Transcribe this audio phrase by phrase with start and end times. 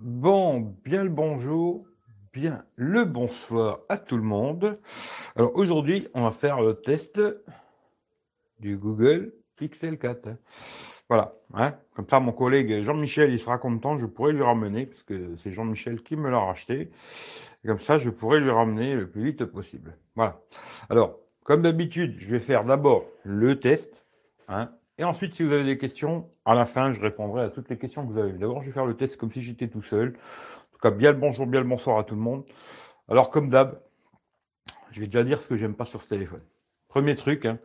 [0.00, 1.84] Bon, bien le bonjour,
[2.32, 4.78] bien le bonsoir à tout le monde.
[5.34, 7.20] Alors aujourd'hui, on va faire le test
[8.60, 10.28] du Google Pixel 4.
[11.08, 11.74] Voilà, hein.
[11.94, 15.50] comme ça mon collègue Jean-Michel, il sera content, je pourrai lui ramener, parce que c'est
[15.50, 16.92] Jean-Michel qui me l'a racheté.
[17.66, 19.96] comme ça, je pourrai lui ramener le plus vite possible.
[20.14, 20.40] Voilà.
[20.90, 24.06] Alors, comme d'habitude, je vais faire d'abord le test.
[24.46, 27.68] Hein, et ensuite, si vous avez des questions, à la fin, je répondrai à toutes
[27.68, 28.32] les questions que vous avez.
[28.32, 30.08] D'abord, je vais faire le test comme si j'étais tout seul.
[30.08, 32.44] En tout cas, bien le bonjour, bien le bonsoir à tout le monde.
[33.08, 33.80] Alors, comme d'hab,
[34.90, 36.42] je vais déjà dire ce que j'aime pas sur ce téléphone.
[36.88, 37.58] Premier truc, hein,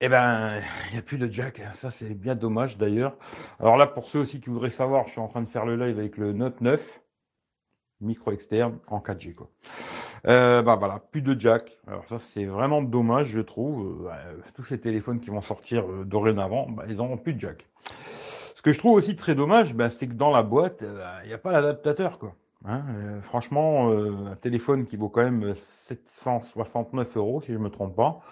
[0.00, 1.60] eh ben, il n'y a plus de jack.
[1.60, 1.72] Hein.
[1.76, 3.16] Ça, c'est bien dommage d'ailleurs.
[3.58, 5.76] Alors là, pour ceux aussi qui voudraient savoir, je suis en train de faire le
[5.76, 7.00] live avec le Note 9
[8.00, 9.50] micro externe en 4G quoi.
[10.26, 11.78] Euh, bah voilà, plus de jack.
[11.86, 14.08] Alors ça c'est vraiment dommage je trouve.
[14.10, 17.66] Euh, tous ces téléphones qui vont sortir euh, dorénavant, bah, ils n'auront plus de jack.
[18.54, 21.28] Ce que je trouve aussi très dommage, bah, c'est que dans la boîte, bah, il
[21.28, 22.34] n'y a pas l'adaptateur quoi.
[22.66, 22.82] Hein,
[23.20, 28.22] franchement, un téléphone qui vaut quand même 769 euros si je me trompe pas.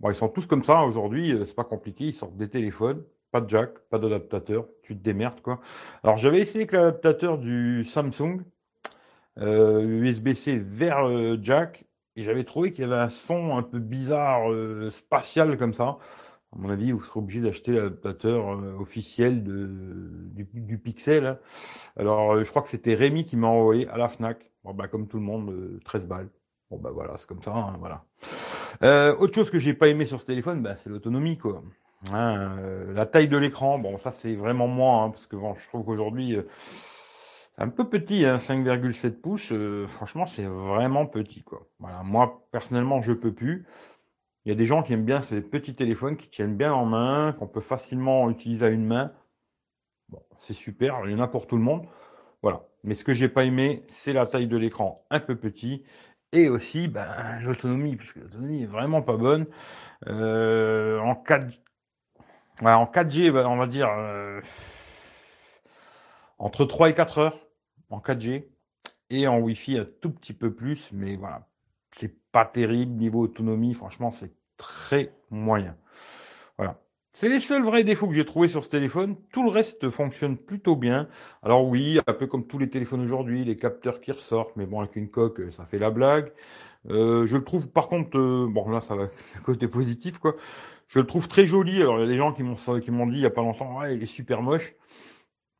[0.00, 3.40] Bon, ils sont tous comme ça aujourd'hui, c'est pas compliqué, ils sortent des téléphones, pas
[3.40, 5.60] de jack, pas d'adaptateur, tu te démerdes quoi.
[6.04, 8.42] Alors j'avais essayé avec l'adaptateur du Samsung,
[9.38, 11.84] USB-C euh, vers euh, jack
[12.16, 15.98] et j'avais trouvé qu'il y avait un son un peu bizarre, euh, spatial comme ça.
[16.52, 19.70] À mon avis, vous serez obligé d'acheter l'adaptateur officiel de,
[20.34, 21.24] du, Pixel.
[21.24, 21.38] Hein.
[21.96, 24.50] Alors, je crois que c'était Rémi qui m'a envoyé à la Fnac.
[24.64, 26.28] Bon, bah, comme tout le monde, 13 balles.
[26.68, 27.52] Bon, bah voilà, c'est comme ça.
[27.52, 28.04] Hein, voilà.
[29.20, 31.62] autre chose que j'ai pas aimé sur ce téléphone, bah, c'est l'autonomie, quoi.
[32.12, 32.56] Hein,
[32.94, 36.36] la taille de l'écran, bon, ça c'est vraiment moi, parce que bon, je trouve qu'aujourd'hui,
[37.60, 39.52] un peu petit, hein, 5,7 pouces.
[39.52, 41.68] Euh, franchement, c'est vraiment petit, quoi.
[41.78, 43.66] Moi personnellement, je peux plus.
[44.44, 46.86] Il y a des gens qui aiment bien ces petits téléphones qui tiennent bien en
[46.86, 49.12] main, qu'on peut facilement utiliser à une main.
[50.40, 51.86] C'est super, il y en a pour tout le monde.
[52.42, 52.62] Voilà.
[52.82, 55.84] Mais ce que j'ai pas aimé, c'est la taille de l'écran un peu petit
[56.32, 57.06] et aussi ben,
[57.42, 59.46] l'autonomie, parce que l'autonomie est vraiment pas bonne.
[60.08, 61.46] Euh, en 4
[62.62, 64.40] en 4G, on va dire euh,
[66.38, 67.49] entre 3 et 4 heures
[67.90, 68.44] en 4G
[69.10, 71.48] et en Wi-Fi un tout petit peu plus, mais voilà,
[71.92, 75.76] c'est pas terrible niveau autonomie, franchement, c'est très moyen.
[76.56, 76.80] Voilà.
[77.12, 79.16] C'est les seuls vrais défauts que j'ai trouvés sur ce téléphone.
[79.32, 81.08] Tout le reste fonctionne plutôt bien.
[81.42, 84.80] Alors oui, un peu comme tous les téléphones aujourd'hui, les capteurs qui ressortent, mais bon,
[84.80, 86.32] avec une coque, ça fait la blague.
[86.88, 89.08] Euh, je le trouve par contre, euh, bon là ça va
[89.44, 90.34] côté positif quoi.
[90.88, 91.80] Je le trouve très joli.
[91.82, 93.42] Alors il y a des gens qui m'ont qui m'ont dit il y a pas
[93.42, 94.74] longtemps, ouais, il est super moche.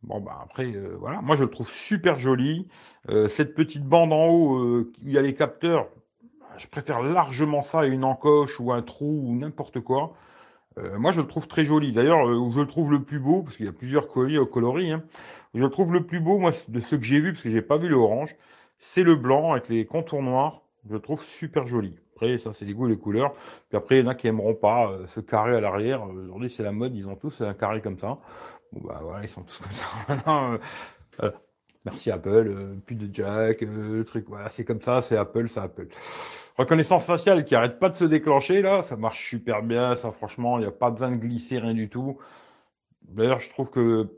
[0.03, 1.21] Bon, bah après, euh, voilà.
[1.21, 2.67] Moi, je le trouve super joli.
[3.11, 5.89] Euh, cette petite bande en haut, euh, il y a les capteurs,
[6.59, 10.15] je préfère largement ça à une encoche ou un trou ou n'importe quoi.
[10.99, 11.93] moi, je le trouve très joli.
[11.93, 14.93] D'ailleurs, où je le trouve le plus beau, parce qu'il y a plusieurs colis, coloris,
[14.93, 15.03] hein,
[15.55, 17.63] je le trouve le plus beau, moi, de ceux que j'ai vus, parce que j'ai
[17.63, 18.35] pas vu le orange,
[18.79, 20.63] c'est le blanc avec les contours noirs.
[20.89, 21.99] Je le trouve super joli.
[22.15, 23.35] Après, ça, c'est les goûts et couleurs.
[23.69, 26.03] Puis après, il y en a qui aimeront pas ce carré à l'arrière.
[26.05, 28.19] Aujourd'hui, c'est la mode, ils ont tous un carré comme ça.
[28.73, 30.59] Bah voilà, ils sont tous comme ça.
[31.23, 31.31] Euh,
[31.85, 35.51] merci Apple, euh, plus de jack, euh, le truc, voilà, c'est comme ça, c'est Apple,
[35.51, 35.89] c'est Apple.
[36.57, 40.57] Reconnaissance faciale qui arrête pas de se déclencher là, ça marche super bien, ça franchement,
[40.57, 42.19] il n'y a pas besoin de glisser, rien du tout.
[43.03, 44.09] D'ailleurs, je trouve que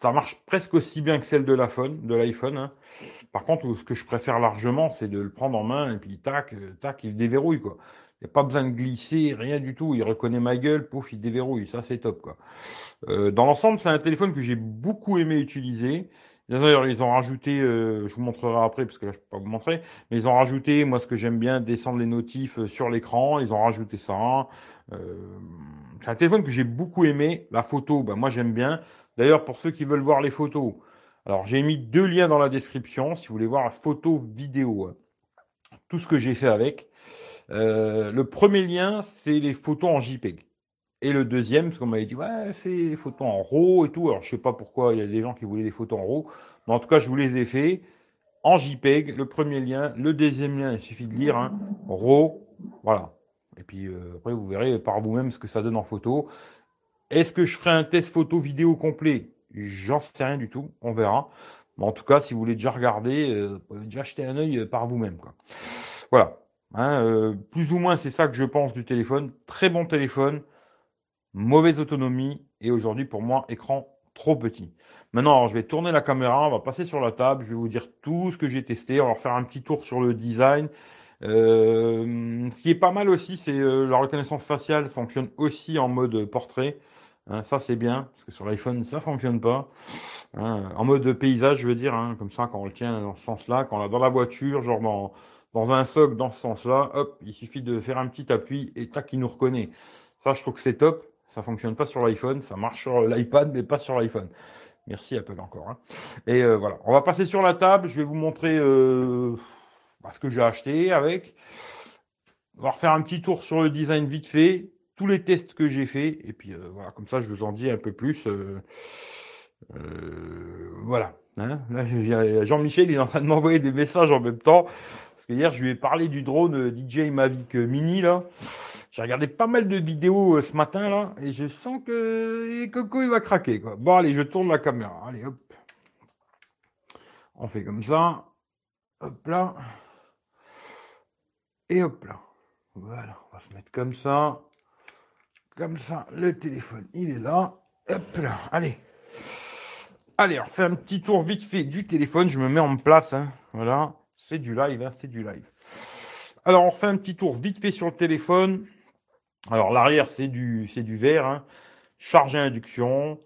[0.00, 2.56] ça marche presque aussi bien que celle de l'iPhone, de l'iPhone.
[2.56, 2.70] Hein.
[3.32, 6.18] Par contre, ce que je préfère largement, c'est de le prendre en main et puis
[6.18, 7.78] tac, tac, il déverrouille quoi.
[8.20, 9.94] Il n'y a pas besoin de glisser, rien du tout.
[9.94, 11.68] Il reconnaît ma gueule, pouf, il déverrouille.
[11.68, 12.36] Ça, c'est top, quoi.
[13.08, 16.10] Euh, dans l'ensemble, c'est un téléphone que j'ai beaucoup aimé utiliser.
[16.48, 19.38] D'ailleurs, ils ont rajouté, euh, je vous montrerai après, parce que là, je peux pas
[19.38, 22.66] vous montrer, mais ils ont rajouté, moi, ce que j'aime bien, descendre les notifs euh,
[22.66, 23.38] sur l'écran.
[23.38, 24.48] Ils ont rajouté ça.
[24.90, 27.46] c'est un téléphone que j'ai beaucoup aimé.
[27.52, 28.80] La photo, ben, moi, j'aime bien.
[29.16, 30.74] D'ailleurs, pour ceux qui veulent voir les photos,
[31.24, 34.86] alors j'ai mis deux liens dans la description si vous voulez voir la photo vidéo.
[34.86, 34.94] Hein.
[35.88, 36.87] Tout ce que j'ai fait avec.
[37.50, 40.44] Euh, le premier lien, c'est les photos en JPEG.
[41.00, 44.10] Et le deuxième, parce qu'on m'avait dit, ouais, fais les photos en RAW et tout.
[44.10, 46.04] Alors, je sais pas pourquoi il y a des gens qui voulaient des photos en
[46.04, 46.26] RAW.
[46.66, 47.82] Mais en tout cas, je vous les ai fait
[48.42, 49.16] en JPEG.
[49.16, 49.92] Le premier lien.
[49.96, 51.58] Le deuxième lien, il suffit de lire, hein,
[51.88, 52.40] RAW.
[52.82, 53.12] Voilà.
[53.56, 56.28] Et puis, euh, après, vous verrez par vous-même ce que ça donne en photo.
[57.10, 59.30] Est-ce que je ferai un test photo vidéo complet?
[59.54, 60.72] J'en sais rien du tout.
[60.82, 61.30] On verra.
[61.76, 64.36] Mais en tout cas, si vous voulez déjà regarder, euh, vous pouvez déjà jeter un
[64.36, 65.16] œil par vous-même.
[66.10, 66.36] Voilà.
[66.74, 69.32] Hein, euh, plus ou moins, c'est ça que je pense du téléphone.
[69.46, 70.42] Très bon téléphone,
[71.32, 74.72] mauvaise autonomie et aujourd'hui pour moi écran trop petit.
[75.12, 77.68] Maintenant, je vais tourner la caméra, on va passer sur la table, je vais vous
[77.68, 80.68] dire tout ce que j'ai testé, on va faire un petit tour sur le design.
[81.22, 85.88] Euh, ce qui est pas mal aussi, c'est euh, la reconnaissance faciale fonctionne aussi en
[85.88, 86.78] mode portrait.
[87.30, 89.68] Hein, ça c'est bien, parce que sur l'iPhone ça fonctionne pas.
[90.36, 93.24] Hein, en mode paysage, je veux dire, comme ça, quand on le tient dans ce
[93.24, 95.12] sens-là, quand on l'a dans la voiture, genre dans,
[95.54, 98.88] dans un socle dans ce sens-là, hop, il suffit de faire un petit appui et
[98.88, 99.70] tac, il nous reconnaît.
[100.20, 101.04] Ça, je trouve que c'est top.
[101.34, 104.28] Ça fonctionne pas sur l'iPhone, ça marche sur l'iPad, mais pas sur l'iPhone.
[104.88, 105.68] Merci Apple encore.
[105.68, 105.78] Hein.
[106.26, 107.88] Et euh, voilà, on va passer sur la table.
[107.88, 109.36] Je vais vous montrer euh,
[110.00, 111.34] bah, ce que j'ai acheté avec.
[112.56, 114.62] On va refaire un petit tour sur le design vite fait,
[114.96, 117.52] tous les tests que j'ai fait, et puis euh, voilà, comme ça, je vous en
[117.52, 118.26] dis un peu plus.
[120.82, 121.14] voilà.
[121.36, 121.60] Hein.
[121.70, 124.66] Là, Jean-Michel, il est en train de m'envoyer des messages en même temps.
[125.30, 128.24] Hier, je lui ai parlé du drone DJ Mavic Mini là.
[128.90, 133.02] J'ai regardé pas mal de vidéos euh, ce matin là et je sens que Coco
[133.02, 133.58] il va craquer.
[133.58, 135.04] Bon allez, je tourne la caméra.
[135.06, 135.36] Allez hop.
[137.34, 138.24] On fait comme ça.
[139.00, 139.54] Hop là.
[141.68, 142.20] Et hop là.
[142.74, 144.40] Voilà, on va se mettre comme ça.
[145.58, 147.54] Comme ça, le téléphone, il est là.
[147.90, 148.78] Hop là, allez.
[150.16, 152.28] Allez, on fait un petit tour vite fait du téléphone.
[152.28, 153.12] Je me mets en place.
[153.12, 153.30] Hein.
[153.52, 153.94] Voilà,
[154.28, 155.48] c'est du live, hein, c'est du live.
[156.44, 158.66] Alors, on refait un petit tour vite fait sur le téléphone.
[159.50, 161.44] Alors l'arrière c'est du c'est du verre, hein.
[161.98, 163.20] charge à induction,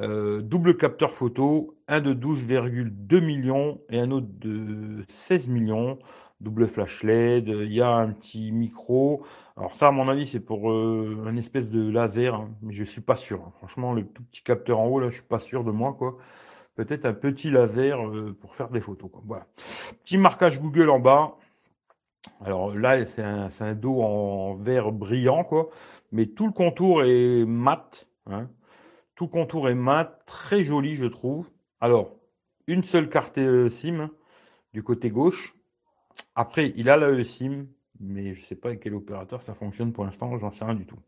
[0.00, 5.98] euh, double capteur photo, un de 12,2 millions et un autre de 16 millions,
[6.40, 9.24] double flash LED, il y a un petit micro.
[9.56, 12.84] Alors ça à mon avis c'est pour euh, un espèce de laser, hein, mais je
[12.84, 13.40] suis pas sûr.
[13.46, 13.52] Hein.
[13.58, 16.18] Franchement le tout petit capteur en haut là je suis pas sûr de moi quoi.
[16.74, 19.10] Peut-être un petit laser euh, pour faire des photos.
[19.24, 19.46] Voilà.
[20.04, 21.36] Petit marquage Google en bas.
[22.44, 25.70] Alors là, c'est un, dos en verre brillant, quoi.
[26.10, 28.06] Mais tout le contour est mat.
[28.26, 28.48] Hein.
[29.14, 31.48] Tout le contour est mat, très joli, je trouve.
[31.80, 32.10] Alors,
[32.66, 34.10] une seule carte euh, SIM
[34.72, 35.54] du côté gauche.
[36.34, 37.66] Après, il a la SIM,
[38.00, 40.74] mais je ne sais pas avec quel opérateur ça fonctionne pour l'instant, j'en sais rien
[40.74, 40.98] du tout.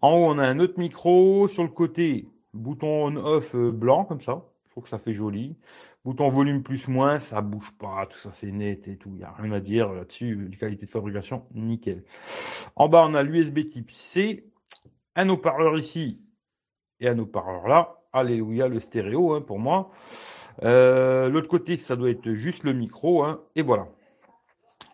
[0.00, 1.48] En haut, on a un autre micro.
[1.48, 4.44] Sur le côté, bouton on-off euh, blanc, comme ça.
[4.74, 5.56] Trouve que ça fait joli.
[6.04, 9.10] Bouton volume plus moins, ça bouge pas, tout ça c'est net et tout.
[9.10, 10.50] Il n'y a rien à dire là-dessus.
[10.58, 12.02] Qualité de fabrication, nickel.
[12.74, 14.50] En bas, on a l'USB type C,
[15.14, 16.24] un haut-parleur ici
[16.98, 18.00] et un haut-parleur là.
[18.12, 19.92] Alléluia, le stéréo hein, pour moi.
[20.64, 23.22] Euh, l'autre côté, ça doit être juste le micro.
[23.22, 23.86] Hein, et voilà.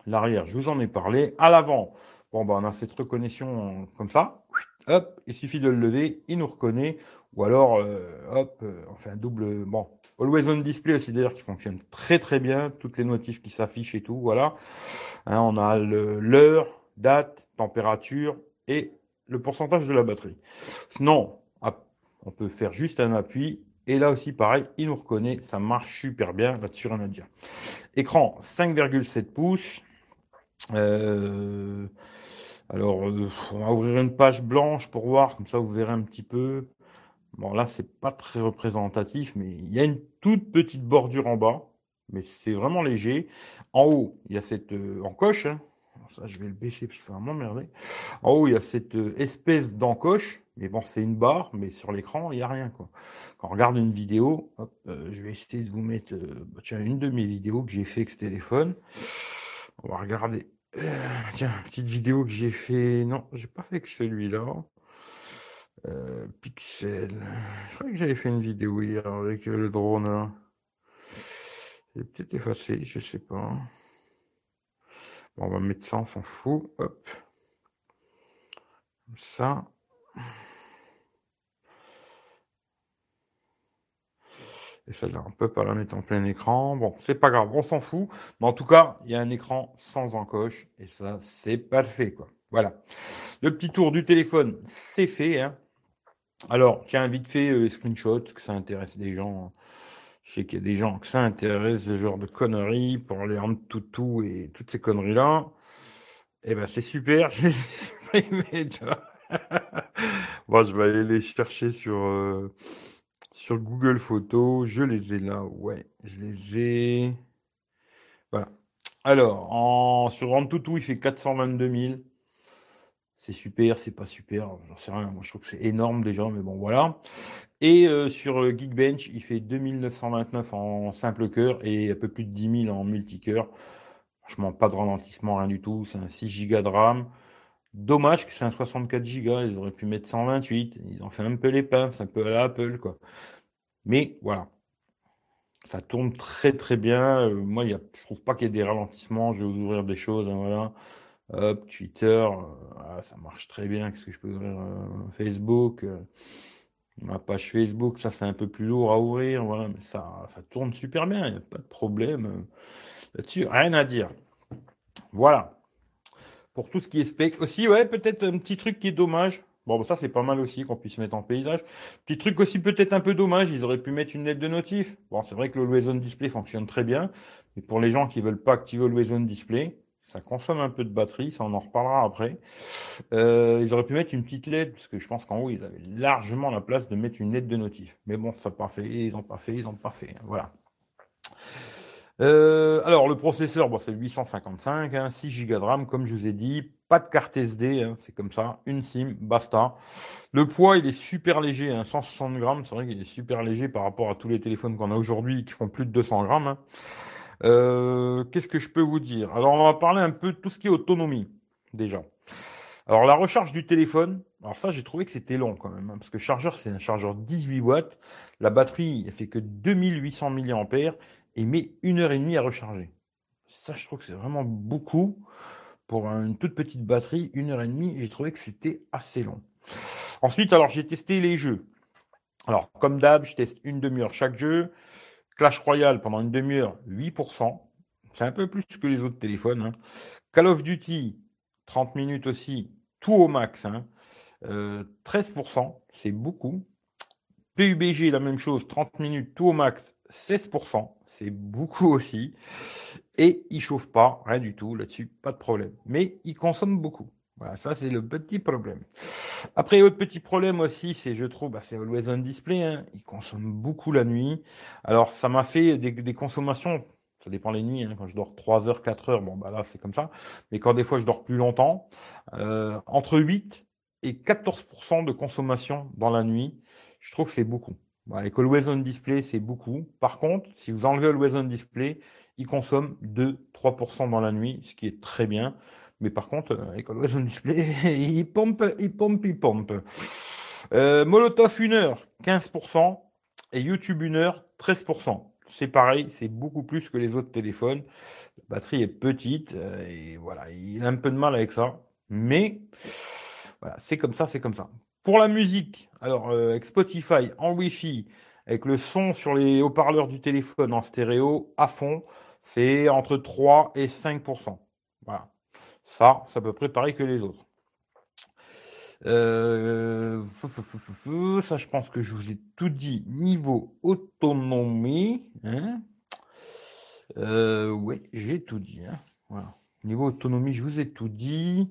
[0.05, 1.33] L'arrière, je vous en ai parlé.
[1.39, 1.95] À l'avant,
[2.31, 4.45] bon, bah, on a cette reconnaissance comme ça.
[4.85, 6.99] Hop, il suffit de le lever, il nous reconnaît.
[7.35, 7.99] Ou alors, euh,
[8.29, 9.65] hop, on fait un double.
[9.65, 9.87] Bon,
[10.19, 13.95] Always on display aussi d'ailleurs qui fonctionne très très bien, toutes les notifs qui s'affichent
[13.95, 14.53] et tout, voilà.
[15.25, 18.37] Hein, on a l'heure, date, température
[18.67, 18.91] et
[19.27, 20.37] le pourcentage de la batterie.
[20.89, 21.37] Sinon,
[22.23, 26.01] on peut faire juste un appui et là aussi pareil, il nous reconnaît, ça marche
[26.01, 27.25] super bien là-dessus rien à dire.
[27.95, 29.81] Écran 5,7 pouces.
[30.73, 31.87] Euh,
[32.69, 36.01] alors, euh, on va ouvrir une page blanche pour voir, comme ça vous verrez un
[36.01, 36.67] petit peu.
[37.37, 41.37] Bon, là, c'est pas très représentatif, mais il y a une toute petite bordure en
[41.37, 41.69] bas,
[42.11, 43.27] mais c'est vraiment léger.
[43.73, 45.45] En haut, il y a cette euh, encoche.
[45.45, 45.61] Hein.
[46.15, 47.67] Ça, je vais le baisser parce que c'est vraiment merdé.
[48.21, 51.69] En haut, il y a cette euh, espèce d'encoche, mais bon, c'est une barre, mais
[51.69, 52.69] sur l'écran, il n'y a rien.
[52.69, 52.89] Quoi.
[53.37, 54.51] Quand on regarde une vidéo,
[54.87, 57.85] euh, je vais essayer de vous mettre bah, tiens, une de mes vidéos que j'ai
[57.85, 58.75] fait avec ce téléphone.
[59.83, 60.47] On va regarder.
[61.33, 63.05] tiens, petite vidéo que j'ai fait.
[63.05, 64.45] Non, j'ai pas fait que celui-là.
[65.87, 67.09] Euh, Pixel.
[67.69, 70.31] Je crois que j'avais fait une vidéo hier avec euh, le drone.
[71.95, 73.57] J'ai peut-être effacé, je sais pas.
[75.37, 76.71] Bon, on va mettre ça, on s'en fout.
[76.77, 77.09] Hop.
[79.17, 79.65] ça.
[84.87, 86.75] Et celle-là, on peut pas la mettre en plein écran.
[86.75, 88.09] Bon, c'est pas grave, on s'en fout.
[88.39, 90.67] Mais en tout cas, il y a un écran sans encoche.
[90.79, 92.27] Et ça, c'est parfait, quoi.
[92.51, 92.73] Voilà.
[93.41, 94.57] Le petit tour du téléphone,
[94.93, 95.39] c'est fait.
[95.39, 95.57] Hein.
[96.49, 99.53] Alors, tiens, vite fait, euh, screenshot, que ça intéresse des gens.
[100.23, 103.25] Je sais qu'il y a des gens que ça intéresse, ce genre de conneries, pour
[103.25, 103.39] les
[103.69, 105.47] toutou et toutes ces conneries-là.
[106.43, 109.03] Eh ben, c'est super, je les ai supprimés, tu vois.
[110.47, 112.53] bon, je vais aller les chercher sur, euh,
[113.33, 114.67] sur Google Photos.
[114.67, 117.15] Je les ai là, ouais, je les ai.
[118.31, 118.49] Voilà.
[119.03, 122.01] Alors, sur toutou, il fait 422 000
[123.21, 125.11] c'est super, c'est pas super, j'en sais rien.
[125.11, 126.97] Moi, je trouve que c'est énorme déjà, mais bon, voilà.
[127.61, 132.31] Et euh, sur Geekbench, il fait 2929 en simple cœur et un peu plus de
[132.31, 133.47] 10 000 en multicœur.
[134.21, 135.85] Franchement, pas de ralentissement, rien du tout.
[135.85, 137.09] C'est un 6 Go de RAM.
[137.73, 139.41] Dommage que c'est un 64 Go.
[139.41, 140.75] Ils auraient pu mettre 128.
[140.89, 142.97] Ils ont fait un peu les pinces, un peu à la Apple, quoi.
[143.85, 144.49] Mais voilà.
[145.65, 147.29] Ça tourne très très bien.
[147.29, 149.33] Euh, moi, y a, je trouve pas qu'il y ait des ralentissements.
[149.33, 150.27] Je vais vous ouvrir des choses.
[150.27, 150.73] Hein, voilà.
[151.69, 152.27] Twitter,
[152.91, 153.91] euh, ça marche très bien.
[153.91, 154.85] Qu'est-ce que je peux ouvrir euh,
[155.17, 155.97] Facebook euh,
[157.01, 160.73] Ma page Facebook, ça c'est un peu plus lourd à ouvrir, voilà, mais ça, tourne
[160.73, 162.45] super bien, il n'y a pas de problème
[163.15, 164.07] là-dessus, rien à dire.
[165.11, 165.57] Voilà.
[166.53, 167.41] Pour tout ce qui est spec.
[167.41, 169.41] Aussi, ouais, peut-être un petit truc qui est dommage.
[169.65, 171.61] Bon, ça c'est pas mal aussi qu'on puisse mettre en paysage.
[172.05, 174.95] Petit truc aussi peut-être un peu dommage, ils auraient pu mettre une lettre de notif.
[175.09, 177.09] Bon, c'est vrai que le On Display fonctionne très bien,
[177.55, 180.83] mais pour les gens qui veulent pas activer le On Display, ça consomme un peu
[180.83, 182.37] de batterie, ça on en reparlera après.
[183.13, 185.63] Euh, ils auraient pu mettre une petite LED, parce que je pense qu'en haut, ils
[185.63, 187.97] avaient largement la place de mettre une LED de notif.
[188.07, 190.09] Mais bon, ça n'a pas fait, ils n'ont pas fait, ils n'ont pas fait.
[190.09, 190.51] Hein, voilà.
[192.19, 196.33] Euh, alors, le processeur, bon, c'est 855, 6 Go de RAM, comme je vous ai
[196.33, 196.71] dit.
[196.87, 198.59] Pas de carte SD, hein, c'est comme ça.
[198.65, 199.75] Une SIM, basta.
[200.33, 202.65] Le poids, il est super léger, 160 grammes.
[202.65, 205.45] C'est vrai qu'il est super léger par rapport à tous les téléphones qu'on a aujourd'hui
[205.45, 206.57] qui font plus de 200 grammes.
[207.43, 209.33] Euh, qu'est-ce que je peux vous dire?
[209.35, 211.29] Alors, on va parler un peu de tout ce qui est autonomie,
[211.73, 212.03] déjà.
[212.87, 215.97] Alors, la recharge du téléphone, alors ça, j'ai trouvé que c'était long quand même, hein,
[215.97, 217.97] parce que chargeur, c'est un chargeur 18 watts.
[218.39, 220.65] La batterie, elle fait que 2800 mAh
[221.35, 222.91] et met une heure et demie à recharger.
[223.47, 225.17] Ça, je trouve que c'est vraiment beaucoup.
[225.87, 229.41] Pour une toute petite batterie, une heure et demie, j'ai trouvé que c'était assez long.
[230.21, 231.65] Ensuite, alors j'ai testé les jeux.
[232.47, 234.71] Alors, comme d'hab, je teste une demi-heure chaque jeu.
[235.37, 237.61] Clash Royale pendant une demi-heure, 8%.
[238.13, 239.61] C'est un peu plus que les autres téléphones.
[239.61, 239.71] Hein.
[240.33, 241.19] Call of Duty,
[241.65, 243.65] 30 minutes aussi, tout au max.
[243.65, 243.85] 13%, hein.
[244.45, 244.83] euh,
[245.93, 246.65] c'est beaucoup.
[247.55, 252.33] PUBG, la même chose, 30 minutes, tout au max, 16%, c'est beaucoup aussi.
[253.17, 255.73] Et il chauffe pas, rien du tout là-dessus, pas de problème.
[255.85, 257.11] Mais il consomme beaucoup.
[257.41, 258.83] Voilà, ça c'est le petit problème.
[259.55, 262.61] Après, autre petit problème aussi, c'est, je trouve, bah, c'est Always On Display.
[262.61, 262.85] Hein.
[262.93, 264.43] Il consomme beaucoup la nuit.
[264.83, 266.85] Alors, ça m'a fait des, consommations.
[267.23, 267.83] Ça dépend les nuits.
[267.83, 267.95] Hein.
[267.97, 270.11] Quand je dors 3 heures, 4 heures, bon, bah là, c'est comme ça.
[270.51, 271.89] Mais quand des fois je dors plus longtemps,
[272.33, 273.65] euh, entre 8
[274.03, 276.61] et 14% de consommation dans la nuit,
[276.99, 277.75] je trouve que c'est beaucoup.
[278.13, 279.89] avec Always On Display, c'est beaucoup.
[279.99, 282.01] Par contre, si vous enlevez Always On Display,
[282.37, 285.55] il consomme 2-3% dans la nuit, ce qui est très bien.
[286.01, 289.73] Mais par contre, euh, avec Always On Display, il pompe, il pompe, il pompe.
[290.73, 292.99] Euh, Molotov 1 heure, 15%.
[293.53, 295.23] Et YouTube 1 heure, 13%.
[295.47, 297.83] C'est pareil, c'est beaucoup plus que les autres téléphones.
[298.37, 301.79] La batterie est petite euh, et voilà, il a un peu de mal avec ça.
[302.09, 302.61] Mais
[303.61, 304.69] voilà, c'est comme ça, c'est comme ça.
[305.03, 308.07] Pour la musique, alors avec Spotify en Wi-Fi,
[308.47, 312.03] avec le son sur les haut-parleurs du téléphone en stéréo à fond,
[312.41, 314.57] c'est entre 3 et 5%.
[315.05, 315.30] Voilà.
[315.91, 317.45] Ça, ça peut préparer que les autres.
[319.05, 320.23] Euh,
[321.41, 325.25] ça, je pense que je vous ai tout dit niveau autonomie.
[325.43, 325.81] Hein.
[327.17, 328.79] Euh, oui, j'ai tout dit.
[329.29, 329.53] Hein.
[329.83, 331.69] Niveau autonomie, je vous ai tout dit.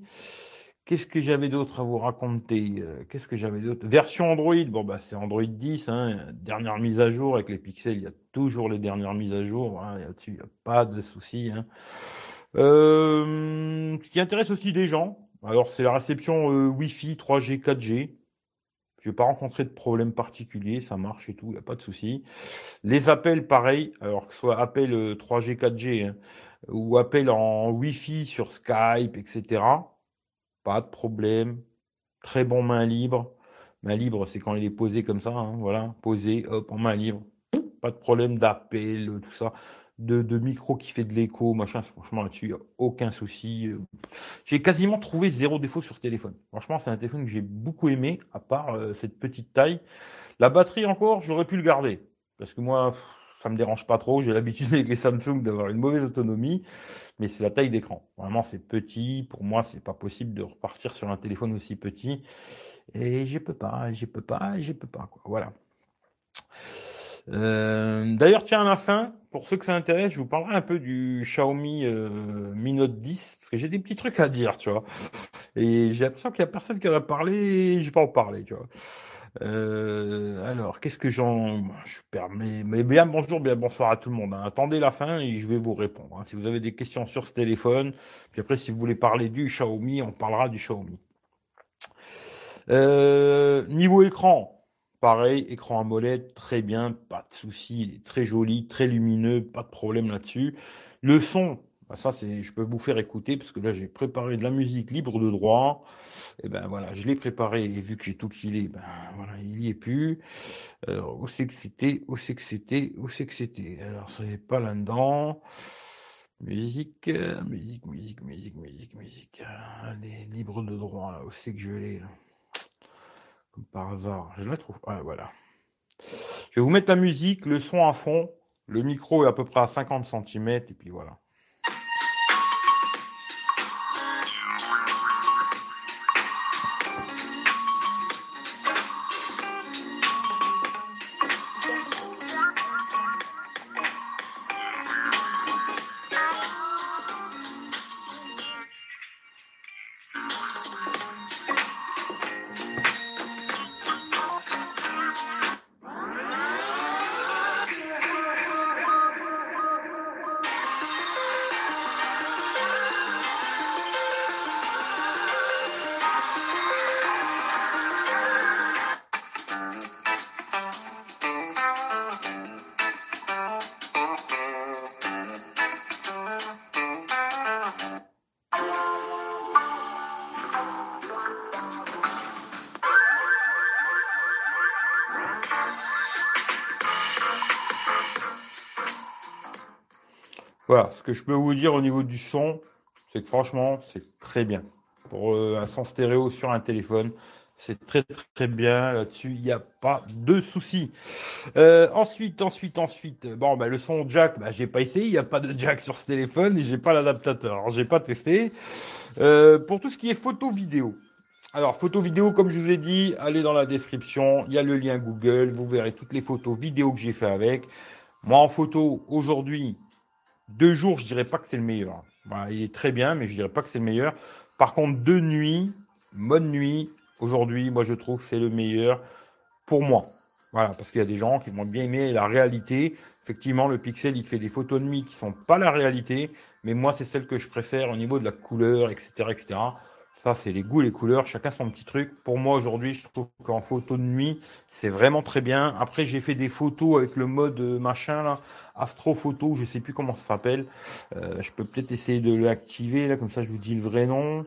[0.84, 3.86] Qu'est-ce que j'avais d'autre à vous raconter euh, Qu'est-ce que j'avais d'autre?
[3.86, 7.96] Version Android, bon bah c'est Android 10, hein, dernière mise à jour avec les pixels,
[7.96, 9.82] il y a toujours les dernières mises à jour,
[10.26, 11.52] il n'y a pas de souci.
[12.56, 18.16] Euh, ce qui intéresse aussi des gens, alors c'est la réception euh, Wi-Fi 3G, 4G.
[19.02, 21.76] Je n'ai pas rencontré de problème particulier, ça marche et tout, il n'y a pas
[21.76, 22.22] de souci.
[22.82, 26.16] Les appels, pareil, alors que ce soit appel 3G, 4G hein,
[26.68, 29.62] ou appel en Wi-Fi sur Skype, etc.
[30.64, 31.62] Pas de problème.
[32.22, 33.32] Très bon main libre.
[33.82, 36.94] Main libre, c'est quand il est posé comme ça, hein, voilà, posé, hop, en main
[36.94, 37.22] libre.
[37.80, 39.54] Pas de problème d'appel, tout ça
[40.00, 41.82] de, micro qui fait de l'écho, machin.
[41.82, 43.70] Franchement, là-dessus, aucun souci.
[44.44, 46.34] J'ai quasiment trouvé zéro défaut sur ce téléphone.
[46.48, 49.80] Franchement, c'est un téléphone que j'ai beaucoup aimé, à part euh, cette petite taille.
[50.38, 52.00] La batterie, encore, j'aurais pu le garder.
[52.38, 52.94] Parce que moi,
[53.42, 54.22] ça me dérange pas trop.
[54.22, 56.62] J'ai l'habitude avec les Samsung d'avoir une mauvaise autonomie.
[57.18, 58.08] Mais c'est la taille d'écran.
[58.16, 59.26] Vraiment, c'est petit.
[59.28, 62.22] Pour moi, c'est pas possible de repartir sur un téléphone aussi petit.
[62.94, 65.08] Et je peux pas, je peux pas, je peux pas.
[65.24, 65.52] Voilà.
[67.32, 70.62] Euh, d'ailleurs, tiens, à la fin, pour ceux que ça intéresse, je vous parlerai un
[70.62, 72.08] peu du Xiaomi euh,
[72.54, 74.82] Mi Note 10, parce que j'ai des petits trucs à dire, tu vois.
[75.56, 78.00] Et j'ai l'impression qu'il n'y a personne qui en a parlé, et je vais pas
[78.00, 78.66] en parler, tu vois.
[79.42, 81.62] Euh, alors, qu'est-ce que j'en...
[81.84, 82.64] Je permets...
[82.64, 84.34] Mais bien bonjour, bien bonsoir à tout le monde.
[84.34, 84.42] Hein.
[84.44, 86.18] Attendez la fin et je vais vous répondre.
[86.18, 86.24] Hein.
[86.26, 87.92] Si vous avez des questions sur ce téléphone,
[88.32, 90.98] puis après, si vous voulez parler du Xiaomi, on parlera du Xiaomi.
[93.68, 94.56] niveau écran,
[95.00, 100.08] Pareil, écran AMOLED, très bien, pas de souci, très joli, très lumineux, pas de problème
[100.10, 100.56] là-dessus.
[101.00, 104.36] Le son, bah, ça c'est, je peux vous faire écouter parce que là j'ai préparé
[104.36, 105.84] de la musique libre de droit.
[106.42, 108.82] Et ben voilà, je l'ai préparé et vu que j'ai tout killé, ben
[109.16, 110.20] voilà, il n'y est plus.
[110.88, 113.80] Alors, où c'est que c'était, où c'est que c'était, où c'est que c'était.
[113.82, 115.42] Alors ça n'est pas là-dedans.
[116.40, 117.08] Musique,
[117.46, 119.42] musique, musique, musique, musique, musique.
[119.84, 122.08] Allez, libre de droit, là, où c'est que je l'ai là?
[123.52, 124.78] Comme par hasard, je la trouve.
[124.86, 125.30] Ouais, voilà.
[126.50, 128.30] Je vais vous mettre la musique, le son à fond.
[128.66, 131.18] Le micro est à peu près à 50 cm et puis voilà.
[190.70, 192.60] Voilà, ce que je peux vous dire au niveau du son,
[193.12, 194.62] c'est que franchement, c'est très bien.
[195.08, 197.10] Pour euh, un son stéréo sur un téléphone,
[197.56, 198.04] c'est très
[198.36, 200.92] très bien là-dessus, il n'y a pas de souci.
[201.56, 205.18] Euh, ensuite, ensuite, ensuite, bon, ben, le son jack, ben, j'ai pas essayé, il n'y
[205.18, 207.54] a pas de jack sur ce téléphone et j'ai pas l'adaptateur.
[207.54, 208.52] Alors, j'ai pas testé.
[209.18, 210.94] Euh, pour tout ce qui est photo vidéo.
[211.52, 214.62] Alors, photo vidéo, comme je vous ai dit, allez dans la description, il y a
[214.62, 217.64] le lien Google, vous verrez toutes les photos vidéo que j'ai fait avec.
[218.22, 219.76] Moi, en photo, aujourd'hui,
[220.56, 222.02] deux jours, je dirais pas que c'est le meilleur.
[222.50, 224.14] il est très bien, mais je dirais pas que c'est le meilleur.
[224.58, 225.72] Par contre, deux nuits,
[226.12, 229.00] mode nuit, aujourd'hui, moi je trouve que c'est le meilleur
[229.66, 230.06] pour moi.
[230.52, 232.96] Voilà, parce qu'il y a des gens qui vont bien aimer la réalité.
[233.22, 236.30] Effectivement, le Pixel, il fait des photos de nuit qui sont pas la réalité,
[236.64, 239.60] mais moi, c'est celle que je préfère au niveau de la couleur, etc., etc.
[240.22, 241.26] Ça, c'est les goûts les couleurs.
[241.26, 242.12] Chacun son petit truc.
[242.24, 244.40] Pour moi, aujourd'hui, je trouve qu'en photo de nuit,
[244.80, 245.74] c'est vraiment très bien.
[245.78, 248.40] Après, j'ai fait des photos avec le mode euh, machin, là.
[248.76, 250.66] Astrophoto, je sais plus comment ça s'appelle.
[251.16, 254.06] Euh, je peux peut-être essayer de l'activer là, comme ça je vous dis le vrai
[254.06, 254.46] nom.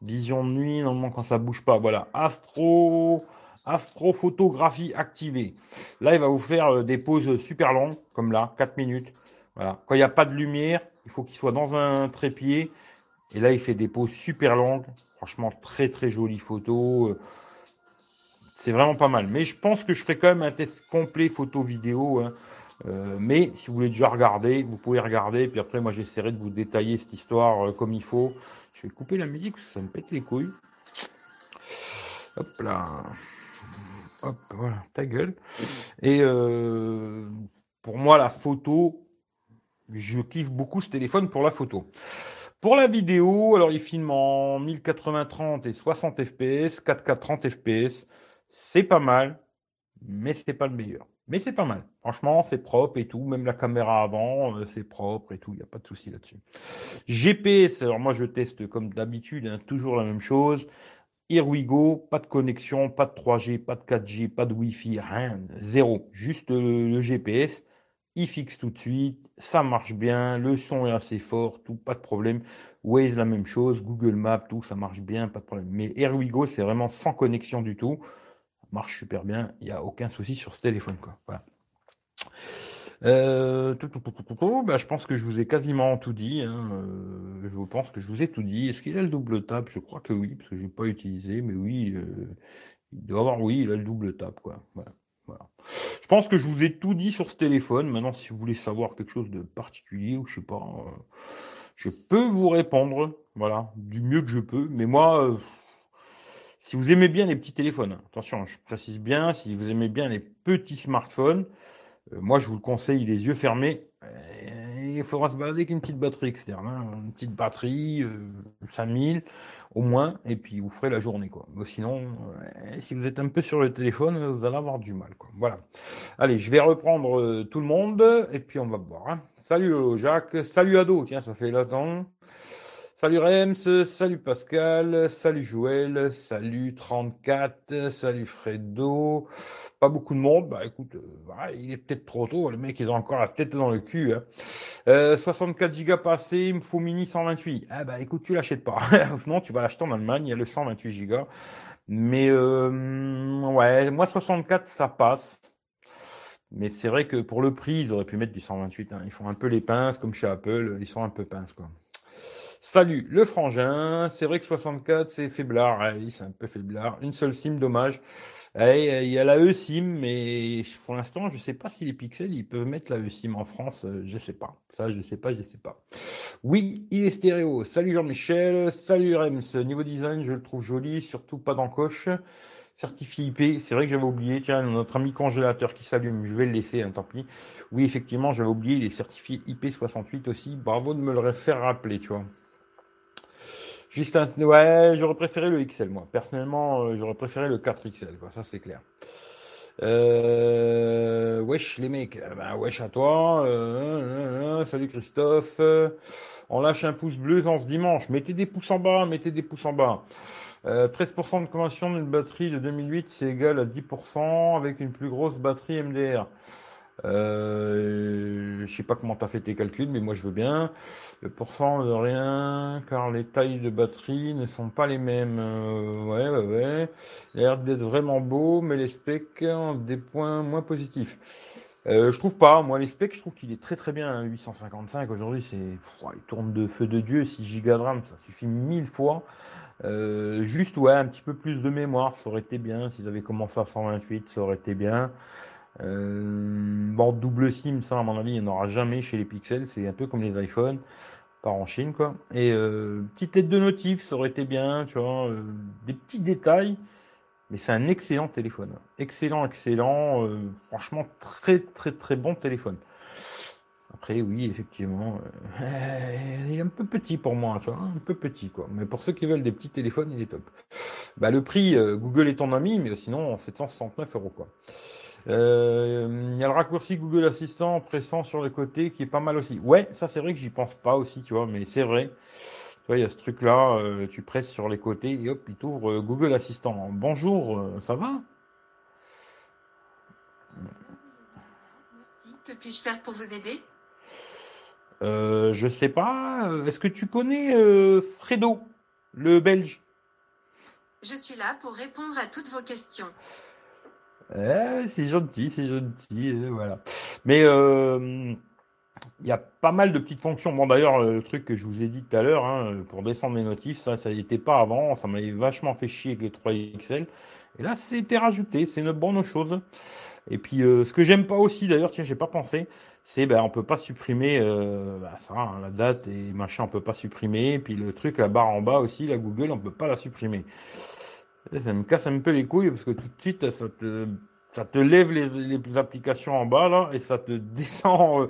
[0.00, 1.78] Vision de nuit, normalement quand ça bouge pas.
[1.78, 3.24] Voilà, Astro,
[3.66, 5.54] astrophotographie activée.
[6.00, 9.12] Là, il va vous faire euh, des pauses super longues, comme là, 4 minutes.
[9.54, 9.78] Voilà.
[9.86, 12.70] Quand il n'y a pas de lumière, il faut qu'il soit dans un trépied.
[13.34, 14.84] Et là, il fait des pauses super longues.
[15.16, 17.16] Franchement, très très jolie photo.
[18.58, 19.26] C'est vraiment pas mal.
[19.26, 22.20] Mais je pense que je ferai quand même un test complet photo-vidéo.
[22.20, 22.32] Hein.
[22.86, 25.48] Euh, mais si vous voulez déjà regarder, vous pouvez regarder.
[25.48, 28.32] Puis après, moi, j'essaierai de vous détailler cette histoire euh, comme il faut.
[28.74, 30.50] Je vais couper la musique ça me pète les couilles.
[32.36, 33.04] Hop là.
[34.22, 35.34] Hop, voilà, ta gueule.
[36.00, 37.28] Et euh,
[37.82, 39.06] pour moi, la photo,
[39.92, 41.90] je kiffe beaucoup ce téléphone pour la photo.
[42.62, 48.06] Pour la vidéo, alors il filme en 1080-30 et 60 fps, 4K 30 fps.
[48.50, 49.40] C'est pas mal,
[50.00, 51.08] mais c'est pas le meilleur.
[51.26, 51.82] Mais c'est pas mal.
[52.02, 53.24] Franchement, c'est propre et tout.
[53.24, 55.52] Même la caméra avant, euh, c'est propre et tout.
[55.54, 56.36] Il n'y a pas de souci là-dessus.
[57.08, 60.64] GPS, alors moi je teste comme d'habitude, hein, toujours la même chose.
[61.28, 65.00] Here we go, pas de connexion, pas de 3G, pas de 4G, pas de Wi-Fi,
[65.00, 66.08] rien, zéro.
[66.12, 67.64] Juste le, GPS,
[68.14, 71.94] il fixe tout de suite, ça marche bien, le son est assez fort, tout, pas
[71.94, 72.42] de problème.
[72.84, 75.68] Waze, la même chose, Google Maps, tout, ça marche bien, pas de problème.
[75.70, 78.00] Mais Here we go, c'est vraiment sans connexion du tout
[78.72, 80.96] marche super bien, il n'y a aucun souci sur ce téléphone.
[81.00, 81.18] Quoi.
[81.26, 81.44] Voilà.
[83.04, 83.74] Euh,
[84.64, 86.42] bah, je pense que je vous ai quasiment tout dit.
[86.42, 86.70] Hein.
[86.72, 88.68] Euh, je pense que je vous ai tout dit.
[88.68, 89.68] Est-ce qu'il a le double tap?
[89.68, 92.34] Je crois que oui, parce que je n'ai pas utilisé, mais oui, euh,
[92.92, 94.40] il doit avoir oui, il a le double tap.
[94.40, 94.64] Quoi.
[96.02, 97.88] Je pense que je vous ai tout dit sur ce téléphone.
[97.88, 100.84] Maintenant, si vous voulez savoir quelque chose de particulier ou je sais pas,
[101.76, 104.66] je peux vous répondre, voilà, du mieux que je peux.
[104.70, 105.38] Mais moi,
[106.62, 110.08] si vous aimez bien les petits téléphones, attention, je précise bien, si vous aimez bien
[110.08, 111.44] les petits smartphones,
[112.12, 113.80] euh, moi je vous le conseille les yeux fermés.
[115.02, 118.04] Euh, il faudra se balader avec une petite batterie externe, hein, une petite batterie,
[118.70, 119.20] 5000 euh,
[119.74, 121.28] au moins, et puis vous ferez la journée.
[121.28, 121.46] Quoi.
[121.64, 122.02] sinon,
[122.80, 125.14] si vous êtes un peu sur le téléphone, vous allez avoir du mal.
[125.18, 125.30] Quoi.
[125.36, 125.58] Voilà.
[126.18, 129.08] Allez, je vais reprendre tout le monde, et puis on va voir.
[129.08, 129.22] Hein.
[129.40, 132.04] Salut Jacques, salut Ado, tiens, ça fait longtemps.
[133.04, 139.26] Salut Rems, salut Pascal, salut Joël, salut 34, salut Fredo.
[139.80, 142.86] Pas beaucoup de monde, bah écoute, euh, il est peut-être trop tôt, le mec il
[142.86, 144.14] a encore la tête dans le cul.
[144.86, 145.84] 64 hein.
[145.88, 147.66] Euh, passé, il me faut mini 128.
[147.70, 148.78] Ah bah écoute, tu l'achètes pas.
[149.26, 151.26] non, tu vas l'acheter en Allemagne, il y a le 128 Go.
[151.88, 155.40] Mais euh, ouais, moi 64 ça passe.
[156.52, 158.92] Mais c'est vrai que pour le prix, ils auraient pu mettre du 128.
[158.92, 159.02] Hein.
[159.06, 161.68] Ils font un peu les pinces, comme chez Apple, ils sont un peu pinces quoi.
[162.64, 167.34] Salut le frangin, c'est vrai que 64 c'est faiblard, c'est un peu faiblard, une seule
[167.34, 168.00] SIM dommage.
[168.54, 172.46] il y a la eSIM, mais pour l'instant je sais pas si les pixels ils
[172.46, 174.54] peuvent mettre la eSIM en France, euh, je sais pas.
[174.76, 175.82] Ça je sais pas, je sais pas.
[176.44, 177.64] Oui, il est stéréo.
[177.64, 179.56] Salut Jean-Michel, salut Rems.
[179.64, 182.08] Niveau design, je le trouve joli, surtout pas d'encoche.
[182.76, 186.46] Certifié IP, c'est vrai que j'avais oublié, tiens, notre ami congélateur qui s'allume, je vais
[186.46, 187.26] le laisser, hein, tant pis.
[187.72, 190.56] Oui, effectivement, j'avais oublié, il est certifié IP68 aussi.
[190.56, 192.24] Bravo de me le faire rappeler, tu vois.
[193.92, 194.28] Juste un...
[194.38, 196.08] Ouais, j'aurais préféré le XL, moi.
[196.10, 198.30] Personnellement, euh, j'aurais préféré le 4XL, quoi.
[198.34, 198.80] Ça, c'est clair.
[199.82, 201.42] Euh...
[201.42, 202.18] Wesh, les mecs.
[202.36, 203.44] Bah, wesh à toi.
[203.44, 205.60] Euh, salut Christophe.
[206.48, 208.08] On lâche un pouce bleu dans ce dimanche.
[208.08, 210.02] Mettez des pouces en bas, mettez des pouces en bas.
[210.64, 215.10] 13% euh, de conversion d'une batterie de 2008, c'est égal à 10% avec une plus
[215.10, 216.26] grosse batterie MDR.
[217.04, 220.70] Euh, je sais pas comment tu as fait tes calculs, mais moi je veux bien.
[221.20, 225.38] Le pourcent de rien, car les tailles de batterie ne sont pas les mêmes.
[225.38, 226.88] Euh, ouais, ouais, ouais.
[227.34, 231.18] Il a l'air d'être vraiment beau, mais les specs ont des points moins positifs.
[231.86, 232.62] Euh, je trouve pas.
[232.62, 234.22] Moi, les specs, je trouve qu'il est très très bien.
[234.22, 237.24] 855 aujourd'hui, c'est, il tourne de feu de dieu.
[237.24, 239.24] 6 Go de RAM, ça suffit mille fois.
[239.84, 242.90] Euh, juste, ouais, un petit peu plus de mémoire, ça aurait été bien.
[242.90, 245.10] S'ils avaient commencé à 128, ça aurait été bien.
[245.82, 249.24] Euh, bon, double SIM, ça, à mon avis, il n'y en aura jamais chez les
[249.24, 249.66] Pixels.
[249.66, 250.78] C'est un peu comme les iPhones,
[251.42, 252.14] pas en Chine, quoi.
[252.32, 255.28] Et euh, petite tête de notif, ça aurait été bien, tu vois.
[255.28, 255.42] Euh,
[255.86, 256.76] des petits détails,
[257.50, 258.70] mais c'est un excellent téléphone.
[258.98, 260.28] Excellent, excellent.
[260.68, 262.76] Franchement, très, très, très bon téléphone.
[263.94, 265.20] Après, oui, effectivement,
[265.60, 268.68] il est un peu petit pour moi, tu vois, un peu petit, quoi.
[268.72, 270.48] Mais pour ceux qui veulent des petits téléphones, il est top.
[271.18, 274.48] Bah, le prix, Google est ton ami, mais sinon, 769 euros, quoi.
[275.28, 279.20] Euh, il y a le raccourci Google Assistant pressant sur le côté qui est pas
[279.20, 279.58] mal aussi.
[279.60, 282.08] Ouais, ça c'est vrai que j'y pense pas aussi, tu vois, mais c'est vrai.
[282.08, 285.54] Tu vois, il y a ce truc-là, tu presses sur les côtés et hop, il
[285.54, 286.88] t'ouvre Google Assistant.
[286.90, 288.20] Bonjour, ça va?
[290.56, 292.36] Merci.
[292.44, 293.62] Que puis-je faire pour vous aider?
[295.02, 296.50] Euh, je sais pas.
[296.66, 298.60] Est-ce que tu connais euh, Fredo,
[299.12, 299.80] le Belge?
[301.02, 303.10] Je suis là pour répondre à toutes vos questions.
[304.34, 306.78] Eh, c'est gentil, c'est gentil, voilà.
[307.24, 308.34] Mais euh,
[309.20, 310.52] il y a pas mal de petites fonctions.
[310.52, 313.34] Bon, d'ailleurs, le truc que je vous ai dit tout à l'heure, hein, pour descendre
[313.34, 314.96] mes notifs, ça, ça n'était pas avant.
[314.96, 317.06] Ça m'avait vachement fait chier avec les 3 XL.
[317.58, 318.66] Et là, c'était rajouté.
[318.66, 319.60] C'est une bonne chose.
[320.30, 322.68] Et puis, ce que j'aime pas aussi, d'ailleurs, tiens, j'ai pas pensé,
[323.04, 326.68] c'est ben on peut pas supprimer euh, ben, ça, hein, la date et machin, on
[326.68, 327.58] peut pas supprimer.
[327.58, 330.44] puis le truc, la barre en bas aussi, la Google, on peut pas la supprimer.
[331.50, 334.06] Ça me casse un peu les couilles parce que tout de suite, ça te,
[334.52, 338.22] ça te lève les, les applications en bas là et ça te descend.
[338.22, 338.26] Euh,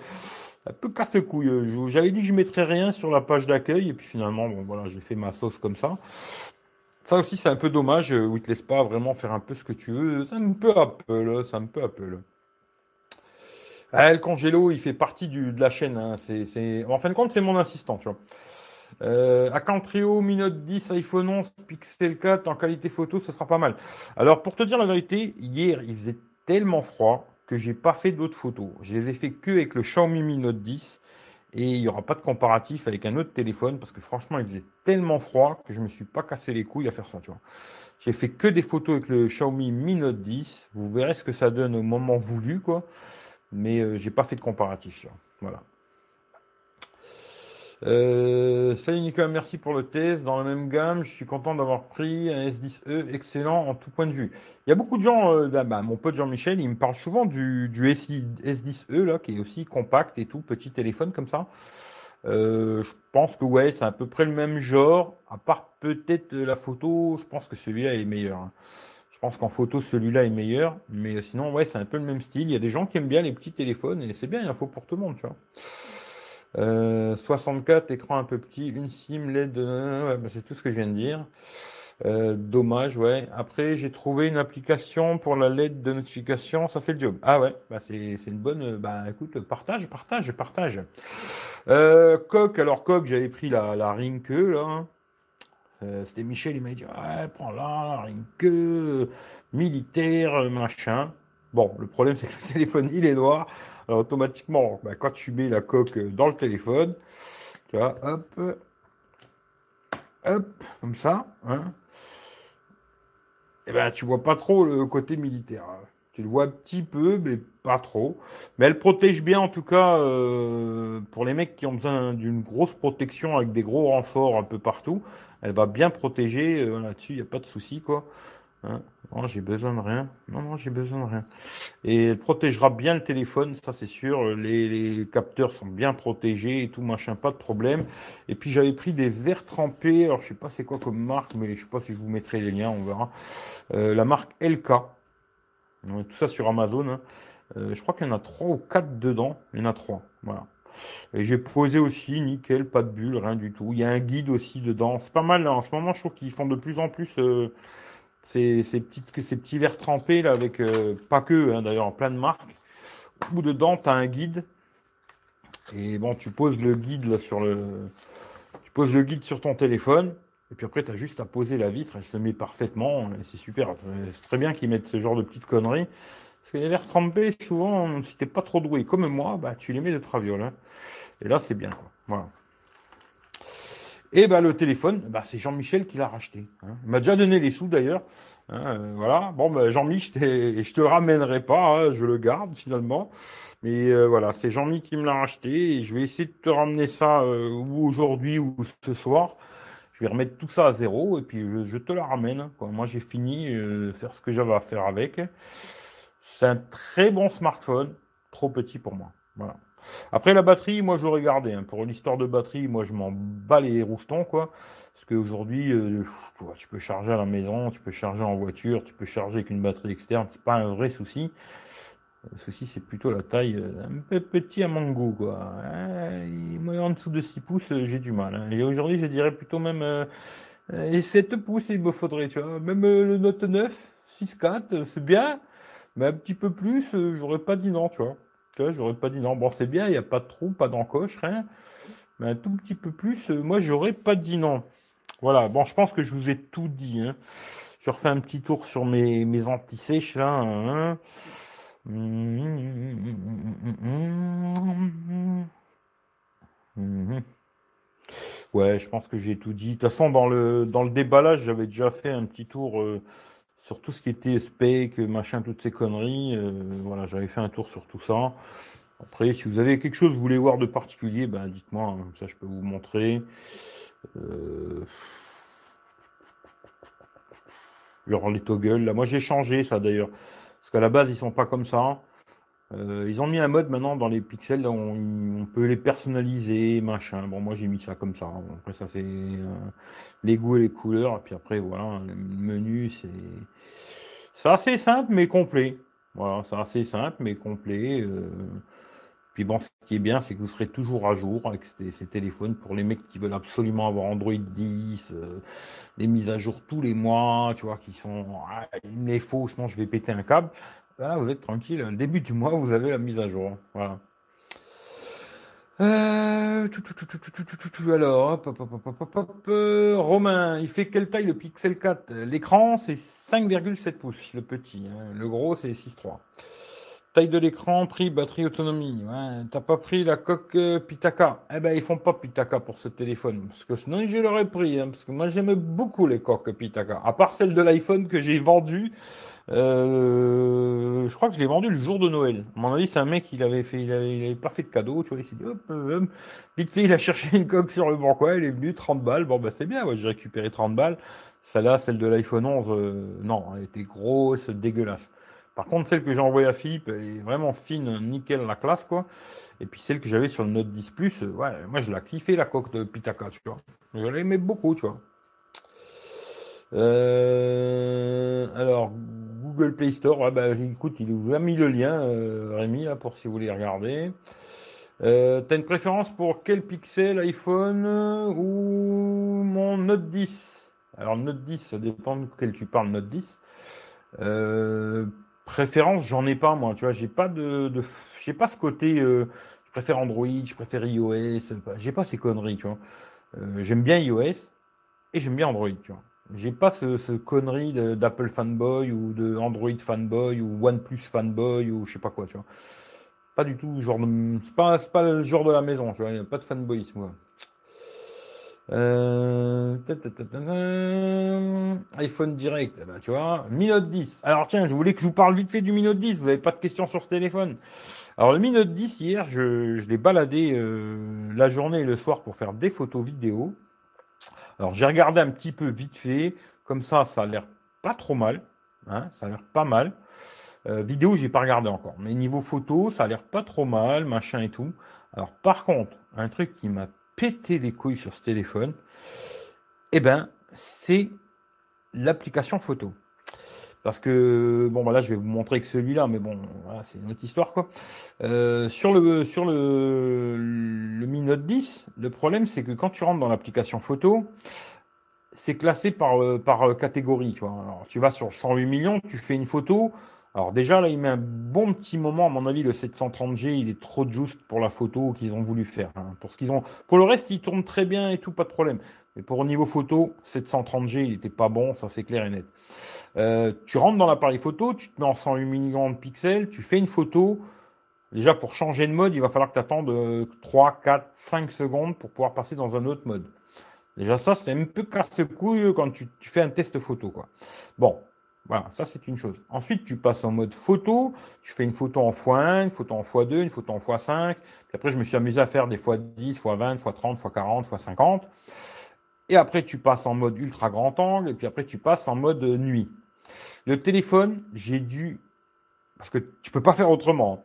[0.66, 1.50] un peu casse couille.
[1.88, 4.88] J'avais dit que je mettrais rien sur la page d'accueil et puis finalement, bon voilà,
[4.88, 5.98] j'ai fait ma sauce comme ça.
[7.04, 9.40] Ça aussi, c'est un peu dommage euh, où ils te laissent pas vraiment faire un
[9.40, 10.24] peu ce que tu veux.
[10.24, 12.20] Ça me peut Apple, ça me peut Apple.
[13.92, 15.98] Le congélo, il fait partie du, de la chaîne.
[15.98, 16.16] Hein.
[16.16, 18.16] C'est, En fin de compte, c'est mon assistant, tu vois.
[19.00, 19.50] Euh,
[20.20, 23.76] Mi Note 10, iPhone 11, Pixel 4 en qualité photo, ce sera pas mal.
[24.16, 28.12] Alors, pour te dire la vérité, hier, il faisait tellement froid que j'ai pas fait
[28.12, 28.68] d'autres photos.
[28.82, 31.00] Je les ai fait que avec le Xiaomi Mi Note 10
[31.54, 34.46] et il n'y aura pas de comparatif avec un autre téléphone parce que franchement, il
[34.46, 37.18] faisait tellement froid que je me suis pas cassé les couilles à faire ça.
[38.00, 40.70] J'ai fait que des photos avec le Xiaomi Mi Note 10.
[40.74, 42.84] Vous verrez ce que ça donne au moment voulu, quoi
[43.52, 45.06] mais euh, j'ai pas fait de comparatif.
[45.40, 45.62] Voilà.
[47.84, 50.22] Euh, salut Nicolas, merci pour le test.
[50.22, 54.06] Dans la même gamme, je suis content d'avoir pris un S10e excellent en tout point
[54.06, 54.30] de vue.
[54.66, 57.26] Il y a beaucoup de gens, euh, bah, mon pote Jean-Michel, il me parle souvent
[57.26, 61.48] du, du S10e là, qui est aussi compact et tout, petit téléphone comme ça.
[62.24, 66.54] je pense que ouais, c'est à peu près le même genre, à part peut-être la
[66.56, 67.18] photo.
[67.20, 68.38] Je pense que celui-là est meilleur.
[68.38, 68.52] Hein.
[69.10, 70.76] Je pense qu'en photo, celui-là est meilleur.
[70.88, 72.42] Mais sinon, ouais, c'est un peu le même style.
[72.42, 74.48] Il y a des gens qui aiment bien les petits téléphones et c'est bien, il
[74.50, 75.36] en faut pour tout le monde, tu vois.
[76.54, 80.76] 64, euh, écran un peu petit, une SIM LED, bah, c'est tout ce que je
[80.76, 81.26] viens de dire.
[82.04, 83.28] Euh, dommage, ouais.
[83.34, 87.16] Après, j'ai trouvé une application pour la LED de notification, ça fait le job.
[87.22, 88.76] Ah ouais, bah c'est, une bonne.
[88.76, 90.80] Bah écoute, partage, partage, partage.
[91.68, 94.60] Euh, Coq, alors Coq, j'avais pris la, la là.
[94.60, 94.88] Hein.
[95.84, 99.08] Euh, c'était Michel, il m'a dit ouais, prends-la, rien que
[99.52, 101.12] militaire, machin.
[101.52, 103.46] Bon, le problème c'est que le téléphone il est noir.
[103.88, 106.94] Alors automatiquement, bah, quand tu mets la coque dans le téléphone,
[107.68, 108.40] tu vois, hop,
[110.24, 110.46] hop,
[110.80, 111.72] comme ça, hein,
[113.66, 115.64] et eh ben tu vois pas trop le côté militaire.
[116.12, 118.18] Tu le vois un petit peu, mais pas trop.
[118.58, 122.42] Mais elle protège bien, en tout cas, euh, pour les mecs qui ont besoin d'une
[122.42, 125.02] grosse protection avec des gros renforts un peu partout.
[125.42, 128.04] Elle va bien protéger euh, là-dessus, il n'y a pas de souci, quoi.
[128.64, 128.80] Hein?
[129.14, 130.08] Non, j'ai besoin de rien.
[130.28, 131.24] Non, non, j'ai besoin de rien.
[131.84, 134.34] Et elle protégera bien le téléphone, ça c'est sûr.
[134.36, 137.84] Les, capteurs sont bien protégés et tout, machin, pas de problème.
[138.28, 140.04] Et puis j'avais pris des verres trempés.
[140.06, 142.08] Alors je sais pas c'est quoi comme marque, mais je sais pas si je vous
[142.08, 143.10] mettrai les liens, on verra.
[143.74, 144.72] Euh, la marque LK.
[145.86, 146.88] Tout ça sur Amazon.
[146.88, 147.00] Hein.
[147.56, 149.38] Euh, je crois qu'il y en a trois ou quatre dedans.
[149.52, 150.02] Il y en a trois.
[150.22, 150.46] Voilà.
[151.14, 153.72] Et j'ai posé aussi, nickel, pas de bulle, rien du tout.
[153.72, 154.98] Il y a un guide aussi dedans.
[155.00, 155.52] C'est pas mal, là.
[155.52, 157.52] en ce moment, je trouve qu'ils font de plus en plus euh,
[158.22, 162.10] ces, ces, petites, ces petits verres trempés, là, avec euh, pas que, hein, d'ailleurs, plein
[162.10, 162.56] de marques.
[163.34, 164.44] Où dedans, tu as un guide.
[165.74, 167.88] Et bon, tu poses le guide là sur le.
[168.64, 170.14] Tu poses le guide sur ton téléphone.
[170.50, 173.08] Et puis après, tu as juste à poser la vitre, elle se met parfaitement.
[173.24, 173.74] C'est super.
[174.12, 175.86] C'est très bien qu'ils mettent ce genre de petites conneries.
[175.86, 179.72] Parce que les verres trempés, souvent, si t'es pas trop doué comme moi, bah, tu
[179.72, 180.42] les mets de traviole.
[180.42, 180.52] Hein.
[181.24, 181.70] Et là, c'est bien.
[182.08, 182.28] Voilà.
[184.12, 186.46] Et bah, le téléphone, bah, c'est Jean-Michel qui l'a racheté.
[186.62, 186.76] Hein.
[186.84, 188.02] Il m'a déjà donné les sous d'ailleurs.
[188.50, 189.32] Hein, euh, voilà.
[189.34, 193.10] Bon, bah, Jean-Michel, je te le ramènerai pas, hein, je le garde finalement.
[193.62, 196.50] Mais euh, voilà, c'est Jean-Mi qui me l'a racheté et je vais essayer de te
[196.50, 199.36] ramener ça euh, ou aujourd'hui ou ce soir.
[199.94, 202.50] Je vais remettre tout ça à zéro et puis je, te la ramène.
[202.60, 205.20] Moi, j'ai fini de faire ce que j'avais à faire avec.
[206.38, 207.94] C'est un très bon smartphone,
[208.32, 209.12] trop petit pour moi.
[209.36, 209.54] Voilà.
[210.12, 211.52] Après la batterie, moi j'aurais gardé.
[211.52, 211.64] Hein.
[211.64, 214.52] Pour une histoire de batterie, moi je m'en bats les roustons, quoi.
[214.94, 216.04] Parce qu'aujourd'hui, euh,
[216.56, 219.50] tu peux charger à la maison, tu peux charger en voiture, tu peux charger avec
[219.50, 221.32] une batterie externe, c'est pas un vrai souci.
[222.30, 225.52] Le souci, c'est plutôt la taille euh, un peu petit à mon goût, quoi.
[226.60, 228.34] moi, en dessous de 6 pouces, euh, j'ai du mal.
[228.34, 228.50] Hein.
[228.50, 230.06] Et aujourd'hui, je dirais plutôt même
[230.72, 232.60] et 7 pouces, il me faudrait, tu vois.
[232.60, 235.40] Même le Note 9, 6.4, c'est bien.
[235.96, 238.16] Mais un petit peu plus, euh, j'aurais pas dit non, tu vois.
[238.56, 239.36] Tu vois, j'aurais pas dit non.
[239.36, 241.46] Bon, c'est bien, il n'y a pas de trou, pas d'encoche, rien.
[242.18, 244.62] Mais un tout petit peu plus, euh, moi, j'aurais pas dit non.
[245.22, 247.00] Voilà, bon, je pense que je vous ai tout dit.
[247.00, 247.16] Hein.
[247.80, 250.28] Je refais un petit tour sur mes, mes anti-sèches, là.
[250.28, 250.98] Hein.
[258.52, 259.68] Ouais, je pense que j'ai tout dit.
[259.68, 263.02] De toute façon, dans le, dans le déballage, j'avais déjà fait un petit tour euh,
[263.62, 266.36] sur tout ce qui était spec, machin, toutes ces conneries.
[266.36, 266.50] Euh,
[266.82, 268.34] voilà, j'avais fait un tour sur tout ça.
[269.00, 272.12] Après, si vous avez quelque chose que vous voulez voir de particulier, ben dites-moi, hein,
[272.18, 273.22] ça je peux vous montrer.
[274.16, 274.84] Euh...
[278.08, 280.10] Genre les toggles, là, moi j'ai changé ça d'ailleurs.
[280.60, 282.00] Parce qu'à la base, ils sont pas comme ça.
[282.74, 287.26] Euh, ils ont mis un mode maintenant dans les pixels, on, peut les personnaliser, machin.
[287.28, 288.30] Bon, moi j'ai mis ça comme ça.
[288.58, 289.54] après, ça c'est euh,
[290.24, 291.16] les goûts et les couleurs.
[291.16, 293.08] Et puis après, voilà, le menu, c'est
[294.34, 295.78] c'est assez simple mais complet.
[296.14, 298.00] Voilà, c'est assez simple mais complet.
[298.00, 298.30] Euh.
[299.34, 302.06] Puis bon, ce qui est bien, c'est que vous serez toujours à jour avec ces,
[302.06, 305.14] téléphones pour les mecs qui veulent absolument avoir Android 10,
[305.96, 309.20] les mises à jour tous les mois, tu vois, qui sont, ah, il me les
[309.20, 310.50] faut, sinon je vais péter un câble.
[310.98, 311.86] Vous êtes tranquille.
[311.92, 313.56] Début du mois, vous avez la mise à jour.
[313.74, 313.98] Voilà.
[317.92, 318.40] alors,
[320.06, 324.86] Romain, il fait quelle taille le Pixel 4 L'écran, c'est 5,7 pouces, le petit.
[325.14, 326.18] Le gros, c'est 6,3.
[327.14, 329.02] Taille de l'écran, prix, batterie, autonomie.
[329.50, 331.40] T'as pas pris la coque Pitaka?
[331.54, 333.48] Eh ben, ils font pas Pitaka pour ce téléphone.
[333.48, 334.78] Parce que sinon, je l'aurais pris.
[334.78, 337.02] parce que moi, j'aime beaucoup les coques Pitaka.
[337.04, 338.92] À part celle de l'iPhone que j'ai vendue.
[339.50, 342.44] Euh, je crois que je l'ai vendu le jour de Noël.
[342.56, 345.02] À mon avis, c'est un mec, il avait fait, il avait, pas fait de cadeau,
[345.02, 346.04] tu vois, il s'est dit, hop, hop,
[346.56, 349.02] vite fait, il a cherché une coque sur le banc, quoi, il est venu, 30
[349.02, 350.98] balles, bon, bah, c'est bien, ouais, j'ai récupéré 30 balles.
[351.42, 355.10] Celle-là, celle de l'iPhone 11, euh, non, elle était grosse, dégueulasse.
[355.56, 358.84] Par contre, celle que j'ai envoyée à Philippe, elle est vraiment fine, nickel, la classe,
[358.84, 359.06] quoi.
[359.60, 362.36] Et puis celle que j'avais sur le Note 10 Plus, ouais, moi, je l'ai kiffé,
[362.36, 363.60] la coque de Pitaka, tu vois.
[363.94, 364.98] Je l'aimais beaucoup, tu vois.
[366.74, 368.92] Euh, alors,
[369.42, 372.96] Google Play Store, ouais, bah, écoute, il vous a mis le lien, euh, Rémi, là,
[372.96, 374.12] pour si vous voulez regarder.
[375.02, 377.86] Euh, T'as une préférence pour quel pixel, iPhone
[378.36, 383.38] ou mon Note 10 Alors, Note 10, ça dépend de quel tu parles, Note 10.
[384.20, 385.06] Euh,
[385.44, 387.82] préférence, j'en ai pas, moi, tu vois, j'ai pas de, de
[388.24, 389.26] j'ai pas ce côté, euh,
[389.66, 391.40] je préfère Android, je préfère iOS,
[391.78, 392.78] j'ai pas ces conneries, tu vois.
[393.38, 394.50] Euh, j'aime bien iOS
[395.14, 396.02] et j'aime bien Android, tu vois.
[396.36, 401.86] J'ai pas ce, ce connerie d'Apple fanboy ou de Android fanboy ou OnePlus fanboy ou
[401.86, 402.44] je sais pas quoi, tu vois.
[403.34, 404.38] Pas du tout genre de...
[404.44, 406.10] C'est pas, pas le genre de la maison, tu vois.
[406.10, 407.12] A pas de fanboyisme, moi.
[408.70, 409.76] Euh,
[411.98, 413.46] iPhone direct, eh ben, tu vois.
[413.50, 414.20] Mi Note 10.
[414.22, 416.20] Alors tiens, je voulais que je vous parle vite fait du Mi Note 10.
[416.20, 417.56] Vous n'avez pas de questions sur ce téléphone.
[418.16, 421.96] Alors le Mi Note 10, hier, je, je l'ai baladé euh, la journée et le
[421.96, 423.54] soir pour faire des photos vidéo.
[424.58, 426.34] Alors j'ai regardé un petit peu vite fait.
[426.64, 427.44] Comme ça, ça a l'air
[427.82, 428.42] pas trop mal.
[428.86, 429.92] Hein, ça a l'air pas mal.
[430.66, 431.94] Euh, vidéo, j'ai pas regardé encore.
[431.98, 434.72] Mais niveau photo, ça a l'air pas trop mal, machin et tout.
[435.12, 438.72] Alors par contre, un truc qui m'a pété les couilles sur ce téléphone,
[439.92, 441.10] eh ben, c'est
[441.92, 442.94] l'application photo.
[443.82, 446.98] Parce que bon, bah là, je vais vous montrer que celui-là, mais bon, voilà, c'est
[446.98, 447.68] une autre histoire quoi.
[448.22, 450.36] Euh, sur le sur le
[451.06, 454.26] Mi Note 10, le problème c'est que quand tu rentres dans l'application photo,
[455.32, 457.34] c'est classé par euh, par catégorie.
[457.34, 457.50] Tu vois.
[457.50, 459.92] Alors, tu vas sur 108 millions, tu fais une photo.
[460.34, 462.26] Alors déjà là, il met un bon petit moment.
[462.26, 465.64] À mon avis, le 730G, il est trop juste pour la photo qu'ils ont voulu
[465.66, 465.90] faire.
[465.94, 466.14] hein.
[466.20, 468.48] Pour ce qu'ils ont, pour le reste, il tourne très bien et tout, pas de
[468.48, 468.78] problème.
[469.16, 472.46] Mais pour au niveau photo, 730G, il n'était pas bon, ça c'est clair et net.
[473.16, 476.62] Euh, tu rentres dans l'appareil photo, tu te mets en 108 millions de pixels, tu
[476.62, 477.38] fais une photo.
[478.12, 481.96] Déjà, pour changer de mode, il va falloir que tu attendes 3, 4, 5 secondes
[481.96, 483.24] pour pouvoir passer dans un autre mode.
[483.96, 487.10] Déjà, ça, c'est un peu casse-couille quand tu, tu fais un test photo.
[487.10, 487.28] Quoi.
[487.78, 487.98] Bon,
[488.48, 489.36] voilà, ça c'est une chose.
[489.50, 493.02] Ensuite, tu passes en mode photo, tu fais une photo en x1, une photo en
[493.02, 494.34] x2, une photo en x5.
[494.34, 498.22] Puis après, je me suis amusé à faire des x10, x20, x30, x40, x50.
[499.32, 502.14] Et après, tu passes en mode ultra grand angle, et puis après, tu passes en
[502.14, 502.90] mode nuit.
[503.64, 505.20] Le téléphone, j'ai dû,
[505.96, 507.42] parce que tu peux pas faire autrement.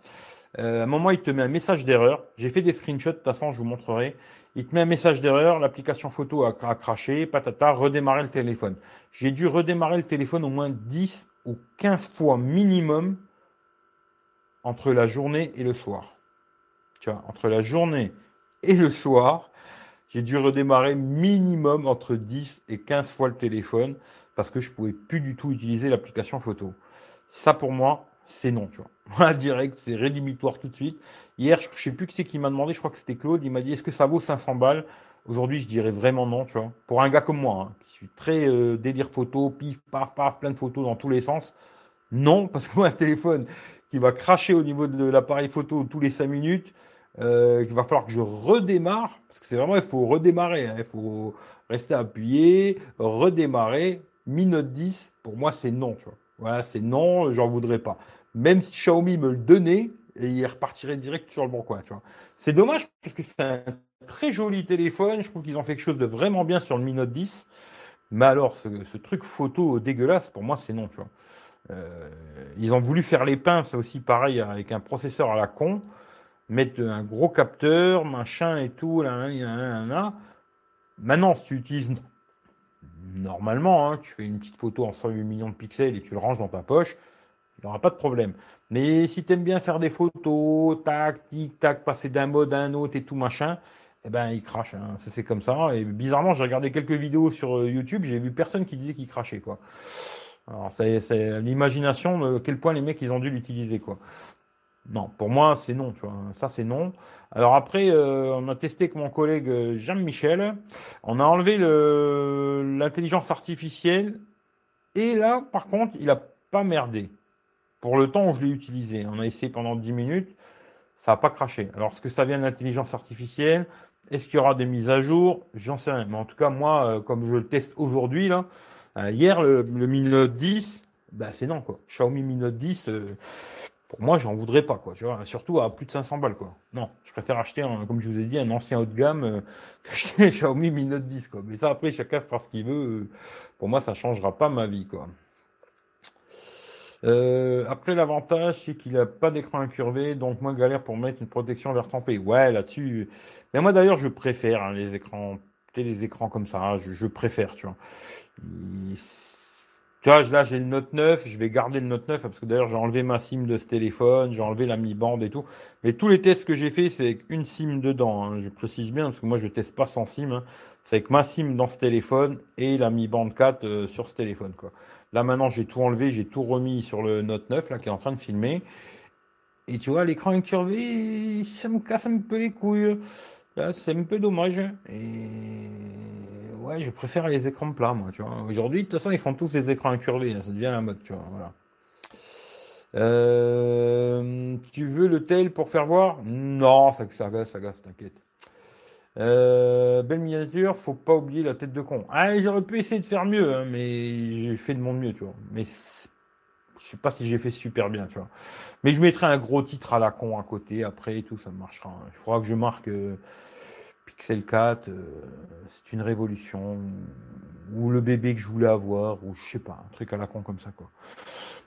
[0.59, 2.25] Euh, à un moment, il te met un message d'erreur.
[2.35, 4.17] J'ai fait des screenshots, de toute façon, je vous montrerai.
[4.57, 8.75] Il te met un message d'erreur, l'application photo a, a craché, patata, redémarrer le téléphone.
[9.13, 13.15] J'ai dû redémarrer le téléphone au moins 10 ou 15 fois minimum
[14.63, 16.17] entre la journée et le soir.
[16.99, 18.11] Tu vois, entre la journée
[18.61, 19.51] et le soir,
[20.09, 23.95] j'ai dû redémarrer minimum entre 10 et 15 fois le téléphone
[24.35, 26.73] parce que je pouvais plus du tout utiliser l'application photo.
[27.29, 28.81] Ça pour moi, c'est non, tu
[29.17, 29.33] vois.
[29.33, 30.99] Direct, c'est rédhibitoire tout de suite.
[31.37, 33.43] Hier, je, ne sais plus qui c'est qui m'a demandé, je crois que c'était Claude,
[33.43, 34.85] il m'a dit est-ce que ça vaut 500 balles?
[35.27, 36.71] Aujourd'hui, je dirais vraiment non, tu vois.
[36.85, 40.39] Pour un gars comme moi, hein, qui suis très euh, délire photo, pif, paf, paf,
[40.39, 41.53] plein de photos dans tous les sens,
[42.11, 43.45] non, parce que moi, un téléphone
[43.91, 46.73] qui va cracher au niveau de l'appareil photo tous les 5 minutes,
[47.19, 50.75] euh, qu'il va falloir que je redémarre, parce que c'est vraiment, il faut redémarrer, hein,
[50.77, 51.35] il faut
[51.69, 54.01] rester appuyé, redémarrer.
[54.25, 56.17] Mi Note 10, pour moi, c'est non, tu vois.
[56.39, 57.97] Voilà, c'est non, j'en voudrais pas.
[58.35, 62.03] Même si Xiaomi me le donnait, il repartirait direct sur le bon coin, tu vois.
[62.37, 63.63] C'est dommage, parce que c'est un
[64.05, 66.83] très joli téléphone, je trouve qu'ils ont fait quelque chose de vraiment bien sur le
[66.83, 67.47] Mi Note 10.
[68.11, 71.07] Mais alors, ce, ce truc photo dégueulasse, pour moi, c'est non, tu vois.
[71.71, 72.09] Euh,
[72.57, 75.81] ils ont voulu faire les pinces aussi pareil avec un processeur à la con,
[76.49, 80.13] mettre un gros capteur, machin et tout, là, là, là, là.
[80.97, 81.91] Maintenant, si tu utilises
[83.13, 86.19] normalement, hein, tu fais une petite photo en 108 millions de pixels et tu le
[86.19, 86.97] ranges dans ta poche,
[87.57, 88.33] il n'y aura pas de problème.
[88.69, 92.59] Mais si tu aimes bien faire des photos, tac, tic, tac, passer d'un mode à
[92.59, 93.59] un autre et tout machin,
[94.05, 94.73] eh ben il crache.
[94.73, 94.97] Hein.
[95.07, 95.75] C'est comme ça.
[95.75, 99.07] Et bizarrement, j'ai regardé quelques vidéos sur euh, YouTube, j'ai vu personne qui disait qu'il
[99.07, 99.59] crachait quoi.
[100.47, 103.99] Alors c'est l'imagination de quel point les mecs ils ont dû l'utiliser quoi.
[104.93, 106.13] Non, pour moi c'est non, tu vois.
[106.35, 106.93] Ça c'est non.
[107.31, 110.55] Alors après, euh, on a testé avec mon collègue euh, Jean-Michel.
[111.03, 114.19] On a enlevé le, l'intelligence artificielle.
[114.95, 116.21] Et là, par contre, il a
[116.51, 117.09] pas merdé.
[117.81, 119.05] Pour le temps où je l'ai utilisé.
[119.05, 120.35] On a essayé pendant 10 minutes.
[120.99, 121.69] Ça n'a pas craché.
[121.75, 123.67] Alors, est-ce que ça vient de l'intelligence artificielle?
[124.09, 125.45] Est-ce qu'il y aura des mises à jour?
[125.53, 126.05] J'en sais rien.
[126.05, 128.45] Mais en tout cas, moi, euh, comme je le teste aujourd'hui, là,
[129.11, 131.79] hier, le, le Mi Note 10, bah, c'est non, quoi.
[131.87, 133.15] Xiaomi Mi Note 10, euh,
[133.87, 134.93] pour moi, j'en voudrais pas, quoi.
[134.95, 136.53] Tu vois, surtout à plus de 500 balles, quoi.
[136.73, 139.23] Non, je préfère acheter, un, comme je vous ai dit, un ancien haut de gamme
[139.23, 139.41] euh,
[139.83, 141.41] qu'acheter un Xiaomi Mi Note 10, quoi.
[141.45, 142.73] Mais ça, après, chacun fera ce qu'il veut.
[142.73, 143.09] Euh,
[143.57, 145.07] Pour moi, ça changera pas ma vie, quoi.
[147.03, 151.27] Euh, après, l'avantage, c'est qu'il n'a pas d'écran incurvé, donc moins galère pour mettre une
[151.27, 152.17] protection vert trempé.
[152.17, 153.09] Ouais, là-dessus.
[153.53, 155.37] Mais moi, d'ailleurs, je préfère hein, les écrans,
[155.75, 156.77] les écrans comme ça.
[156.79, 157.75] Je, je préfère, tu vois.
[160.07, 161.27] Là, j'ai le Note 9.
[161.27, 163.65] Je vais garder le Note 9 parce que d'ailleurs, j'ai enlevé ma SIM de ce
[163.67, 165.43] téléphone, j'ai enlevé la Mi Band et tout.
[165.83, 168.23] Mais tous les tests que j'ai fait, c'est avec une SIM dedans.
[168.23, 168.41] hein.
[168.41, 170.31] Je précise bien parce que moi, je teste pas sans SIM.
[170.31, 170.43] hein.
[170.83, 174.15] C'est avec ma SIM dans ce téléphone et la Mi Band 4 euh, sur ce
[174.15, 174.71] téléphone, quoi.
[175.13, 177.91] Là maintenant j'ai tout enlevé, j'ai tout remis sur le Note 9 là qui est
[177.91, 178.61] en train de filmer.
[179.67, 182.97] Et tu vois l'écran incurvé, ça me casse un peu les couilles.
[183.57, 184.59] Là c'est un peu dommage.
[184.87, 185.69] Et
[186.61, 188.43] ouais, je préfère les écrans plats moi, tu vois.
[188.47, 191.03] Aujourd'hui de toute façon ils font tous les écrans incurvés, là, ça devient la mode,
[191.03, 191.53] tu vois.
[192.95, 196.19] Euh, tu veux le tel pour faire voir?
[196.23, 198.21] Non, ça, ça agace, ça agace, t'inquiète.
[199.17, 202.05] Euh, belle miniature, faut pas oublier la tête de con.
[202.09, 205.23] Ah, j'aurais pu essayer de faire mieux, hein, mais j'ai fait de mon mieux, tu
[205.23, 205.33] vois.
[205.51, 208.29] Mais je sais pas si j'ai fait super bien, tu vois.
[208.83, 211.49] Mais je mettrai un gros titre à la con à côté, après et tout, ça
[211.49, 211.91] marchera.
[212.07, 213.15] Il faudra que je marque euh,
[214.17, 214.93] Pixel 4, euh,
[215.69, 216.79] c'est une révolution,
[217.75, 220.25] ou le bébé que je voulais avoir, ou je sais pas, un truc à la
[220.25, 220.89] con comme ça, quoi.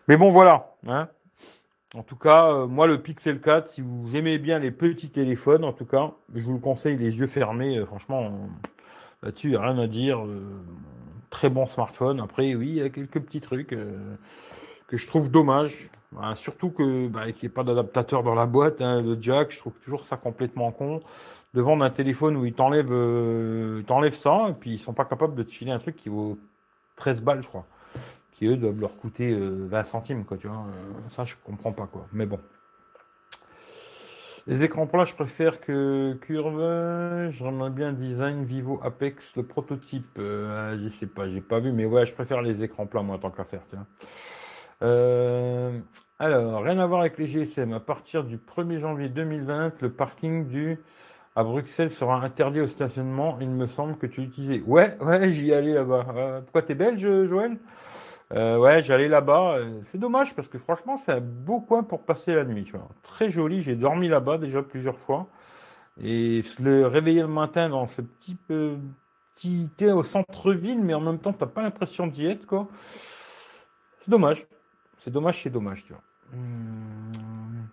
[0.09, 1.09] Mais bon, voilà, hein.
[1.95, 5.65] En tout cas, euh, moi, le Pixel 4, si vous aimez bien les petits téléphones,
[5.65, 7.79] en tout cas, je vous le conseille les yeux fermés.
[7.79, 8.33] Euh, franchement,
[9.23, 10.25] là-dessus, il n'y a rien à dire.
[11.31, 12.21] Très bon smartphone.
[12.21, 13.77] Après, oui, il y a quelques petits trucs
[14.89, 15.91] que je trouve dommage.
[16.13, 19.53] Bah, surtout que bah, qu'il n'y ait pas d'adaptateur dans la boîte, hein, le jack,
[19.53, 21.01] je trouve toujours ça complètement con.
[21.55, 25.35] De vendre un téléphone où ils t'enlèvent t'enlèvent ça, et puis ils sont pas capables
[25.35, 26.39] de te filer un truc qui vaut
[26.97, 27.67] 13 balles, je crois
[28.41, 30.57] qui eux doivent leur coûter 20 euh, centimes, quoi, tu vois.
[30.57, 32.07] Euh, ça, je comprends pas, quoi.
[32.15, 32.41] Mais bon.
[34.47, 37.31] Les écrans plats, je préfère que Curve.
[37.33, 40.17] J'aimerais bien design Vivo Apex, le prototype.
[40.19, 43.19] Euh, je sais pas, j'ai pas vu, mais ouais, je préfère les écrans plats, moi,
[43.19, 43.87] tant qu'à faire, tiens.
[46.19, 47.75] alors, rien à voir avec les GSM.
[47.75, 50.79] À partir du 1er janvier 2020, le parking du
[51.37, 53.39] à Bruxelles sera interdit au stationnement.
[53.41, 54.63] Il me semble que tu l'utilisais.
[54.67, 56.43] Ouais, ouais, j'y allais là-bas.
[56.43, 57.59] pourquoi t'es belge, Joël?
[58.33, 59.57] Euh, ouais, j'allais là-bas.
[59.57, 62.65] Euh, c'est dommage parce que franchement, c'est un beau coin pour passer la nuit.
[62.65, 62.89] Tu vois.
[63.03, 63.63] Très joli.
[63.63, 65.27] J'ai dormi là-bas déjà plusieurs fois.
[66.03, 71.19] Et le réveiller le matin dans ce petit petit thé au centre-ville, mais en même
[71.19, 72.69] temps, t'as pas l'impression d'y être, quoi.
[74.01, 74.47] C'est dommage.
[74.99, 76.03] C'est dommage, c'est dommage, tu vois.
[76.33, 77.69] Hum.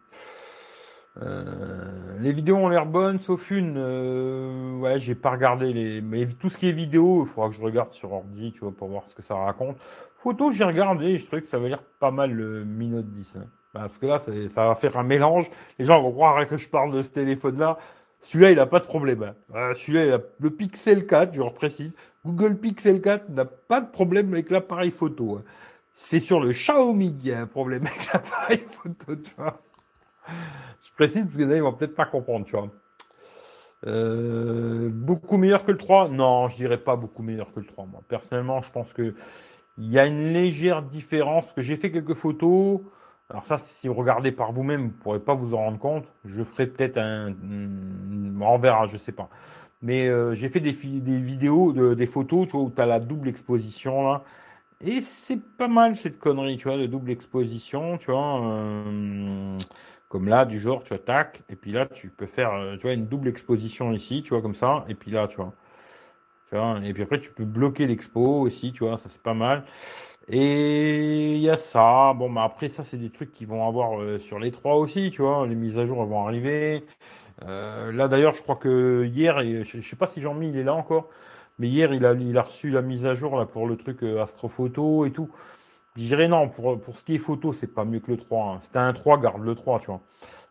[1.21, 1.86] Euh,
[2.19, 3.75] les vidéos ont l'air bonnes, sauf une.
[3.77, 6.01] Euh, ouais, j'ai pas regardé les.
[6.01, 8.71] Mais tout ce qui est vidéo, il faudra que je regarde sur ordi, tu vois,
[8.71, 9.77] pour voir ce que ça raconte.
[10.17, 13.37] Photo, j'ai regardé, je trouvais que ça va l'air pas mal le Mi Note 10.
[13.37, 13.45] Hein.
[13.73, 15.49] Parce que là, ça va faire un mélange.
[15.77, 17.77] Les gens vont croire que je parle de ce téléphone-là.
[18.21, 19.23] Celui-là, il n'a pas de problème.
[19.23, 19.35] Hein.
[19.55, 21.93] Euh, celui-là, le Pixel 4, je précise.
[22.25, 25.37] Google Pixel 4 n'a pas de problème avec l'appareil photo.
[25.37, 25.43] Hein.
[25.93, 29.61] C'est sur le Xiaomi qu'il y a un problème avec l'appareil photo, tu vois.
[30.87, 32.69] Je précise parce que vont peut-être pas comprendre, tu vois.
[33.85, 37.85] Euh, beaucoup meilleur que le 3 Non, je dirais pas beaucoup meilleur que le 3.
[37.85, 39.13] Moi, personnellement, je pense que
[39.77, 41.51] il y a une légère différence.
[41.53, 42.81] Que j'ai fait quelques photos.
[43.29, 46.05] Alors ça, si vous regardez par vous-même, vous ne pourrez pas vous en rendre compte.
[46.25, 47.33] Je ferai peut-être un,
[48.41, 49.29] on verra, je sais pas.
[49.81, 52.85] Mais euh, j'ai fait des, des vidéos, de, des photos, tu vois, où tu as
[52.85, 54.23] la double exposition là.
[54.81, 58.41] Et c'est pas mal cette connerie, tu vois, de double exposition, tu vois.
[58.43, 59.57] Euh,
[60.09, 62.93] comme là, du genre, tu tac, et puis là, tu peux faire, euh, tu vois,
[62.93, 65.53] une double exposition ici, tu vois, comme ça, et puis là, tu vois.
[66.49, 69.65] Tu et puis après, tu peux bloquer l'expo aussi, tu vois, ça c'est pas mal.
[70.29, 72.13] Et il y a ça.
[72.13, 75.11] Bon, bah après, ça, c'est des trucs qui vont avoir euh, sur les trois aussi,
[75.11, 75.47] tu vois.
[75.47, 76.85] Les mises à jour vont arriver.
[77.43, 80.73] Euh, là, d'ailleurs, je crois que hier, je, sais pas si Jean-Mi, il est là
[80.75, 81.09] encore,
[81.59, 84.03] mais hier, il a, il a reçu la mise à jour là, pour le truc
[84.03, 85.29] Astrophoto et tout.
[85.97, 88.45] Je dirais non, pour, pour ce qui est photo, c'est pas mieux que le 3.
[88.45, 88.59] Hein.
[88.61, 90.01] C'était un 3, garde le 3, tu vois.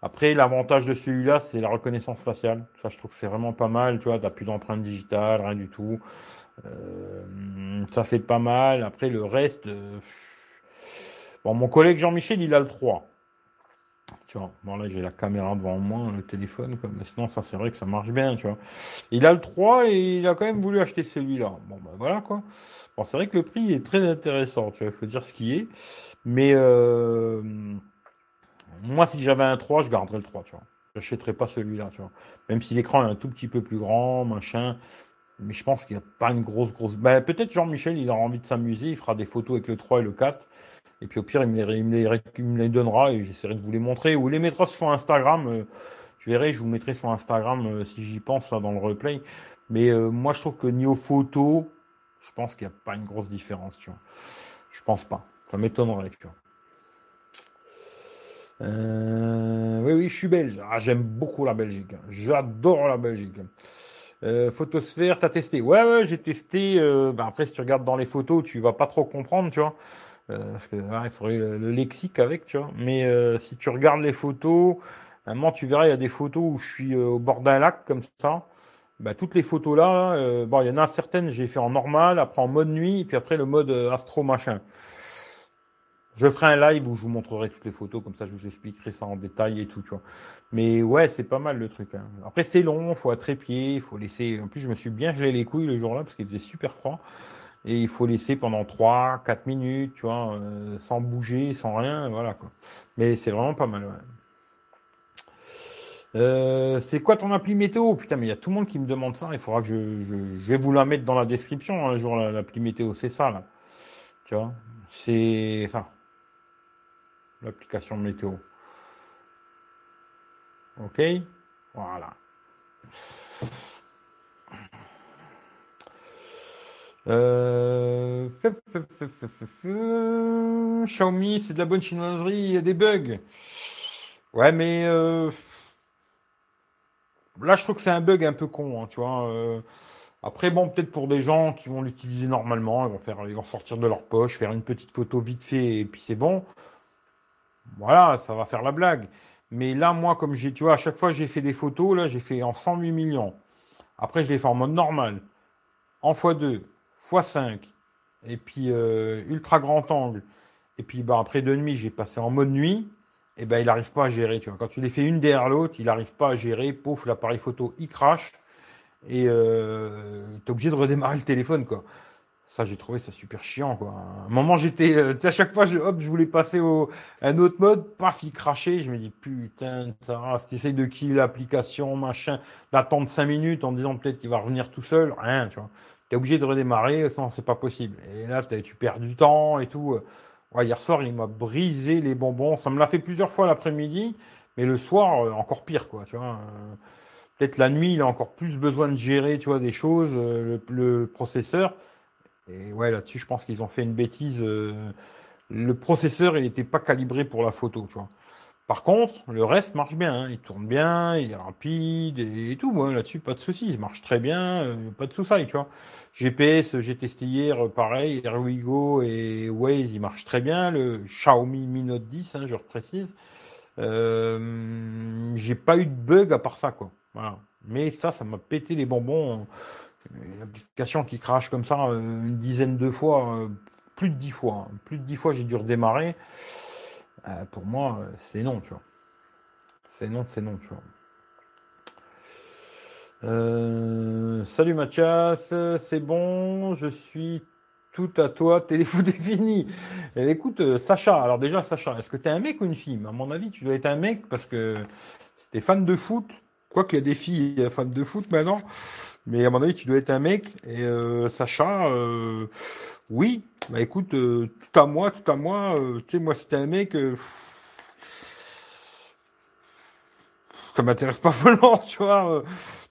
[0.02, 2.66] Après, l'avantage de celui-là, c'est la reconnaissance faciale.
[2.82, 4.18] Ça, je trouve que c'est vraiment pas mal, tu vois.
[4.18, 6.00] T'as plus d'empreinte digitale, rien du tout.
[6.64, 8.82] Euh, ça, c'est pas mal.
[8.82, 9.68] Après, le reste.
[9.68, 10.00] Euh,
[11.44, 13.06] bon, mon collègue Jean-Michel, il a le 3.
[14.28, 17.56] Tu vois, bon là j'ai la caméra devant moi, le téléphone, comme sinon ça c'est
[17.56, 18.58] vrai que ça marche bien, tu vois.
[19.10, 21.52] Il a le 3 et il a quand même voulu acheter celui-là.
[21.68, 22.42] Bon ben voilà quoi.
[22.96, 25.32] Bon, c'est vrai que le prix est très intéressant, tu vois, il faut dire ce
[25.34, 25.68] qui est.
[26.24, 27.42] Mais euh,
[28.82, 30.62] moi, si j'avais un 3, je garderais le 3, tu vois.
[30.94, 32.10] J'achèterais pas celui-là, tu vois.
[32.48, 34.78] Même si l'écran est un tout petit peu plus grand, machin.
[35.38, 36.96] Mais je pense qu'il n'y a pas une grosse, grosse.
[36.96, 40.00] Ben, peut-être Jean-Michel, il aura envie de s'amuser, il fera des photos avec le 3
[40.00, 40.46] et le 4.
[41.00, 44.16] Et puis au pire, il me les, donnera et j'essaierai de vous les montrer.
[44.16, 45.46] Ou les mettra sur Instagram.
[45.46, 45.64] Euh,
[46.18, 49.20] je verrai, je vous mettrai sur Instagram euh, si j'y pense là, dans le replay.
[49.68, 51.68] Mais moi, je trouve que niveau photo,
[52.20, 53.98] je pense qu'il n'y a pas une grosse différence, tu vois.
[54.70, 55.26] Je pense pas.
[55.50, 56.34] Ça m'étonnerait, tu vois.
[58.62, 60.60] Euh, oui, oui, je suis belge.
[60.70, 61.92] Ah, j'aime beaucoup la Belgique.
[62.08, 63.36] J'adore la Belgique.
[64.22, 66.78] Euh, photosphère, t'as testé Ouais, ouais, j'ai testé.
[66.78, 69.60] Euh, bah, après, si tu regardes dans les photos, tu vas pas trop comprendre, tu
[69.60, 69.74] vois.
[70.28, 72.70] Parce que il faudrait le, lexique avec, tu vois.
[72.76, 73.08] Mais
[73.38, 74.76] si tu regardes les photos,
[75.26, 77.40] à un moment, tu verras, il y a des photos où je suis au bord
[77.40, 78.46] d'un lac comme ça.
[78.98, 81.68] Bah, toutes les photos là, euh, bon, il y en a certaines j'ai fait en
[81.68, 84.60] normal, après en mode nuit, et puis après le mode euh, astro machin.
[86.16, 88.46] Je ferai un live où je vous montrerai toutes les photos, comme ça je vous
[88.46, 90.00] expliquerai ça en détail et tout, tu vois.
[90.50, 91.94] Mais ouais, c'est pas mal le truc.
[91.94, 92.04] Hein.
[92.24, 94.40] Après c'est long, faut trépied, il faut laisser.
[94.42, 96.72] En plus je me suis bien gelé les couilles le jour-là parce qu'il faisait super
[96.72, 97.00] froid.
[97.66, 102.08] Et il faut laisser pendant 3, 4 minutes, tu vois, euh, sans bouger, sans rien,
[102.08, 102.50] voilà quoi.
[102.96, 103.84] Mais c'est vraiment pas mal.
[106.14, 107.94] Euh, c'est quoi ton appli météo?
[107.94, 109.28] Putain, mais il y a tout le monde qui me demande ça.
[109.32, 112.60] Il faudra que je, je, vais vous la mettre dans la description un jour, l'appli
[112.60, 112.94] météo.
[112.94, 113.44] C'est ça, là.
[114.24, 114.52] Tu vois
[115.04, 115.88] C'est ça.
[117.42, 118.32] L'application météo.
[120.80, 121.00] Ok?
[121.74, 122.14] Voilà.
[127.08, 128.28] Euh...
[130.84, 133.18] Xiaomi, c'est de la bonne chinoiserie, il y a des bugs.
[134.32, 135.30] Ouais, mais euh,
[137.40, 139.28] là, je trouve que c'est un bug un peu con, hein, tu vois.
[139.28, 139.60] Euh.
[140.22, 143.44] Après, bon, peut-être pour des gens qui vont l'utiliser normalement, ils vont faire, ils vont
[143.44, 146.44] sortir de leur poche, faire une petite photo vite fait, et puis c'est bon.
[147.78, 149.08] Voilà, ça va faire la blague.
[149.50, 152.06] Mais là, moi, comme j'ai, tu vois, à chaque fois j'ai fait des photos, là,
[152.06, 153.34] j'ai fait en 108 millions.
[153.98, 155.20] Après, je l'ai fait en mode normal,
[156.02, 156.62] en x2,
[157.10, 157.58] x5,
[158.26, 160.22] et puis euh, ultra grand angle.
[160.78, 162.88] Et puis bah, après deux nuits, j'ai passé en mode nuit.
[163.38, 164.40] Et ben il n'arrive pas à gérer.
[164.40, 164.58] Tu vois.
[164.58, 166.72] Quand tu les fais une derrière l'autre, il n'arrive pas à gérer.
[166.72, 168.32] Pouf, l'appareil photo, il crache.
[169.08, 171.66] Et euh, tu es obligé de redémarrer le téléphone.
[171.66, 171.84] quoi.
[172.48, 173.76] Ça, j'ai trouvé ça super chiant.
[173.76, 173.88] Quoi.
[173.88, 174.96] À un moment, j'étais.
[174.96, 176.90] Euh, à chaque fois, je, hop, je voulais passer au,
[177.20, 177.84] un autre mode.
[177.96, 178.80] Paf, il crachait.
[178.80, 182.40] Je me dis, putain, ça tu essayes de killer l'application, machin,
[182.72, 185.14] d'attendre cinq minutes en disant peut-être qu'il va revenir tout seul.
[185.18, 185.68] Rien, tu vois.
[186.08, 187.96] Tu obligé de redémarrer, sinon c'est pas possible.
[188.14, 189.98] Et là, tu perds du temps et tout.
[190.60, 192.56] hier soir, il m'a brisé les bonbons.
[192.58, 194.14] Ça me l'a fait plusieurs fois l'après-midi,
[194.56, 196.04] mais le soir, euh, encore pire, quoi.
[196.06, 196.26] Tu vois.
[196.26, 196.74] Euh,
[197.38, 200.58] peut-être la nuit, il a encore plus besoin de gérer, tu vois, des choses, euh,
[200.68, 201.74] le, processeur.
[202.50, 204.42] Et ouais, là-dessus, je pense qu'ils ont fait une bêtise.
[205.50, 208.08] le processeur, il n'était pas calibré pour la photo, tu vois.
[208.66, 210.28] Par contre, le reste marche bien, hein.
[210.28, 212.72] il tourne bien, il est rapide et, tout.
[212.72, 215.68] Moi, là-dessus, pas de soucis, il marche très bien, euh, pas de soucis, tu vois.
[216.14, 220.72] GPS, j'ai testé hier, pareil, AirWigo et Waze, il marche très bien.
[220.72, 223.14] Le Xiaomi Mi Note 10, hein, je reprécise.
[223.78, 226.90] Euh, j'ai pas eu de bug à part ça, quoi.
[227.68, 229.46] Mais ça, ça m'a pété les bonbons.
[230.12, 233.48] Une application qui crache comme ça euh, une dizaine de fois,
[233.94, 234.66] plus de dix fois.
[234.68, 234.74] Hein.
[234.86, 236.16] Plus de dix fois, j'ai dû redémarrer.
[237.28, 238.82] Euh, pour moi, euh, c'est non, tu vois.
[239.90, 240.82] C'est non, c'est non, tu vois.
[243.24, 247.42] Euh, salut Mathias, c'est bon, je suis
[247.92, 249.66] tout à toi, téléfoot est fini.
[250.14, 253.00] Eh, écoute, Sacha, alors déjà, Sacha, est-ce que tu es un mec ou une fille?
[253.08, 254.76] À mon avis, tu dois être un mec parce que
[255.36, 256.30] c'était fan de foot.
[256.68, 258.60] Quoi qu'il y a des filles fans de foot maintenant,
[259.26, 260.54] mais à mon avis, tu dois être un mec.
[260.66, 260.86] Et
[261.30, 261.88] Sacha,
[263.10, 266.56] oui, bah écoute, euh, tout à moi, tout à moi, euh, tu sais, moi c'était
[266.56, 267.16] un mec, euh,
[270.74, 272.42] ça m'intéresse pas vraiment, tu vois.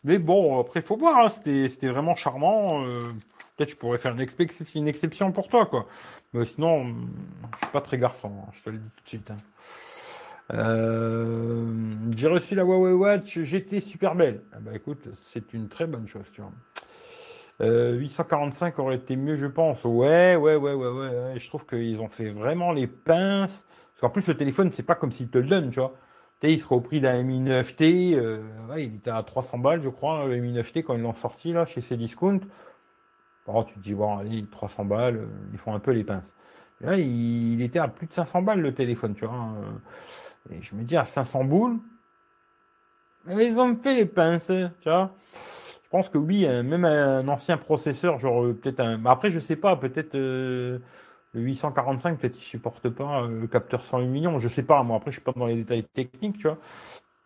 [0.03, 2.84] mais bon, après, faut voir, hein, c'était, vraiment charmant.
[3.57, 5.88] peut-être je pourrais faire une, exception pour toi, quoi.
[6.34, 6.86] Mais sinon,
[7.53, 9.32] je suis pas très garçon, hein, je te le dis tout de suite.
[9.32, 9.38] Hein.
[12.16, 14.43] j'ai reçu la Huawei Watch GT super belle.
[14.53, 16.51] Ah bah écoute, c'est une très bonne chose, tu vois.
[17.60, 19.84] 845 euh, aurait été mieux, je pense.
[19.84, 21.34] Ouais, ouais, ouais, ouais, ouais.
[21.39, 23.64] Je trouve qu'ils ont fait vraiment les pinces.
[23.93, 25.93] Parce qu'en plus, le téléphone, c'est pas comme s'ils te le donnent, tu vois.
[26.43, 28.16] Il serait au prix d'un Mi 9T.
[28.16, 28.41] Euh,
[28.78, 31.66] il était à 300 balles, je crois, le Mi 9T, quand ils l'ont sorti, là,
[31.66, 32.41] chez Cdiscount.
[33.47, 36.34] Oh, tu te dis, bon, allez, 300 balles, euh, ils font un peu les pinces.
[36.82, 39.36] là, il, était à plus de 500 balles, le téléphone, tu vois.
[39.36, 39.56] Hein.
[40.51, 41.80] Et je me dis, à 500 boules,
[43.28, 45.12] ils ont fait les pinces, tu vois.
[45.96, 49.06] Pense que oui, même un ancien processeur, genre euh, peut-être un.
[49.06, 50.80] Après, je sais pas, peut-être euh,
[51.32, 54.38] le 845, peut-être il supporte pas euh, le capteur 108 millions.
[54.39, 56.58] Je sais pas, moi après, je suis pas dans les détails techniques, tu vois.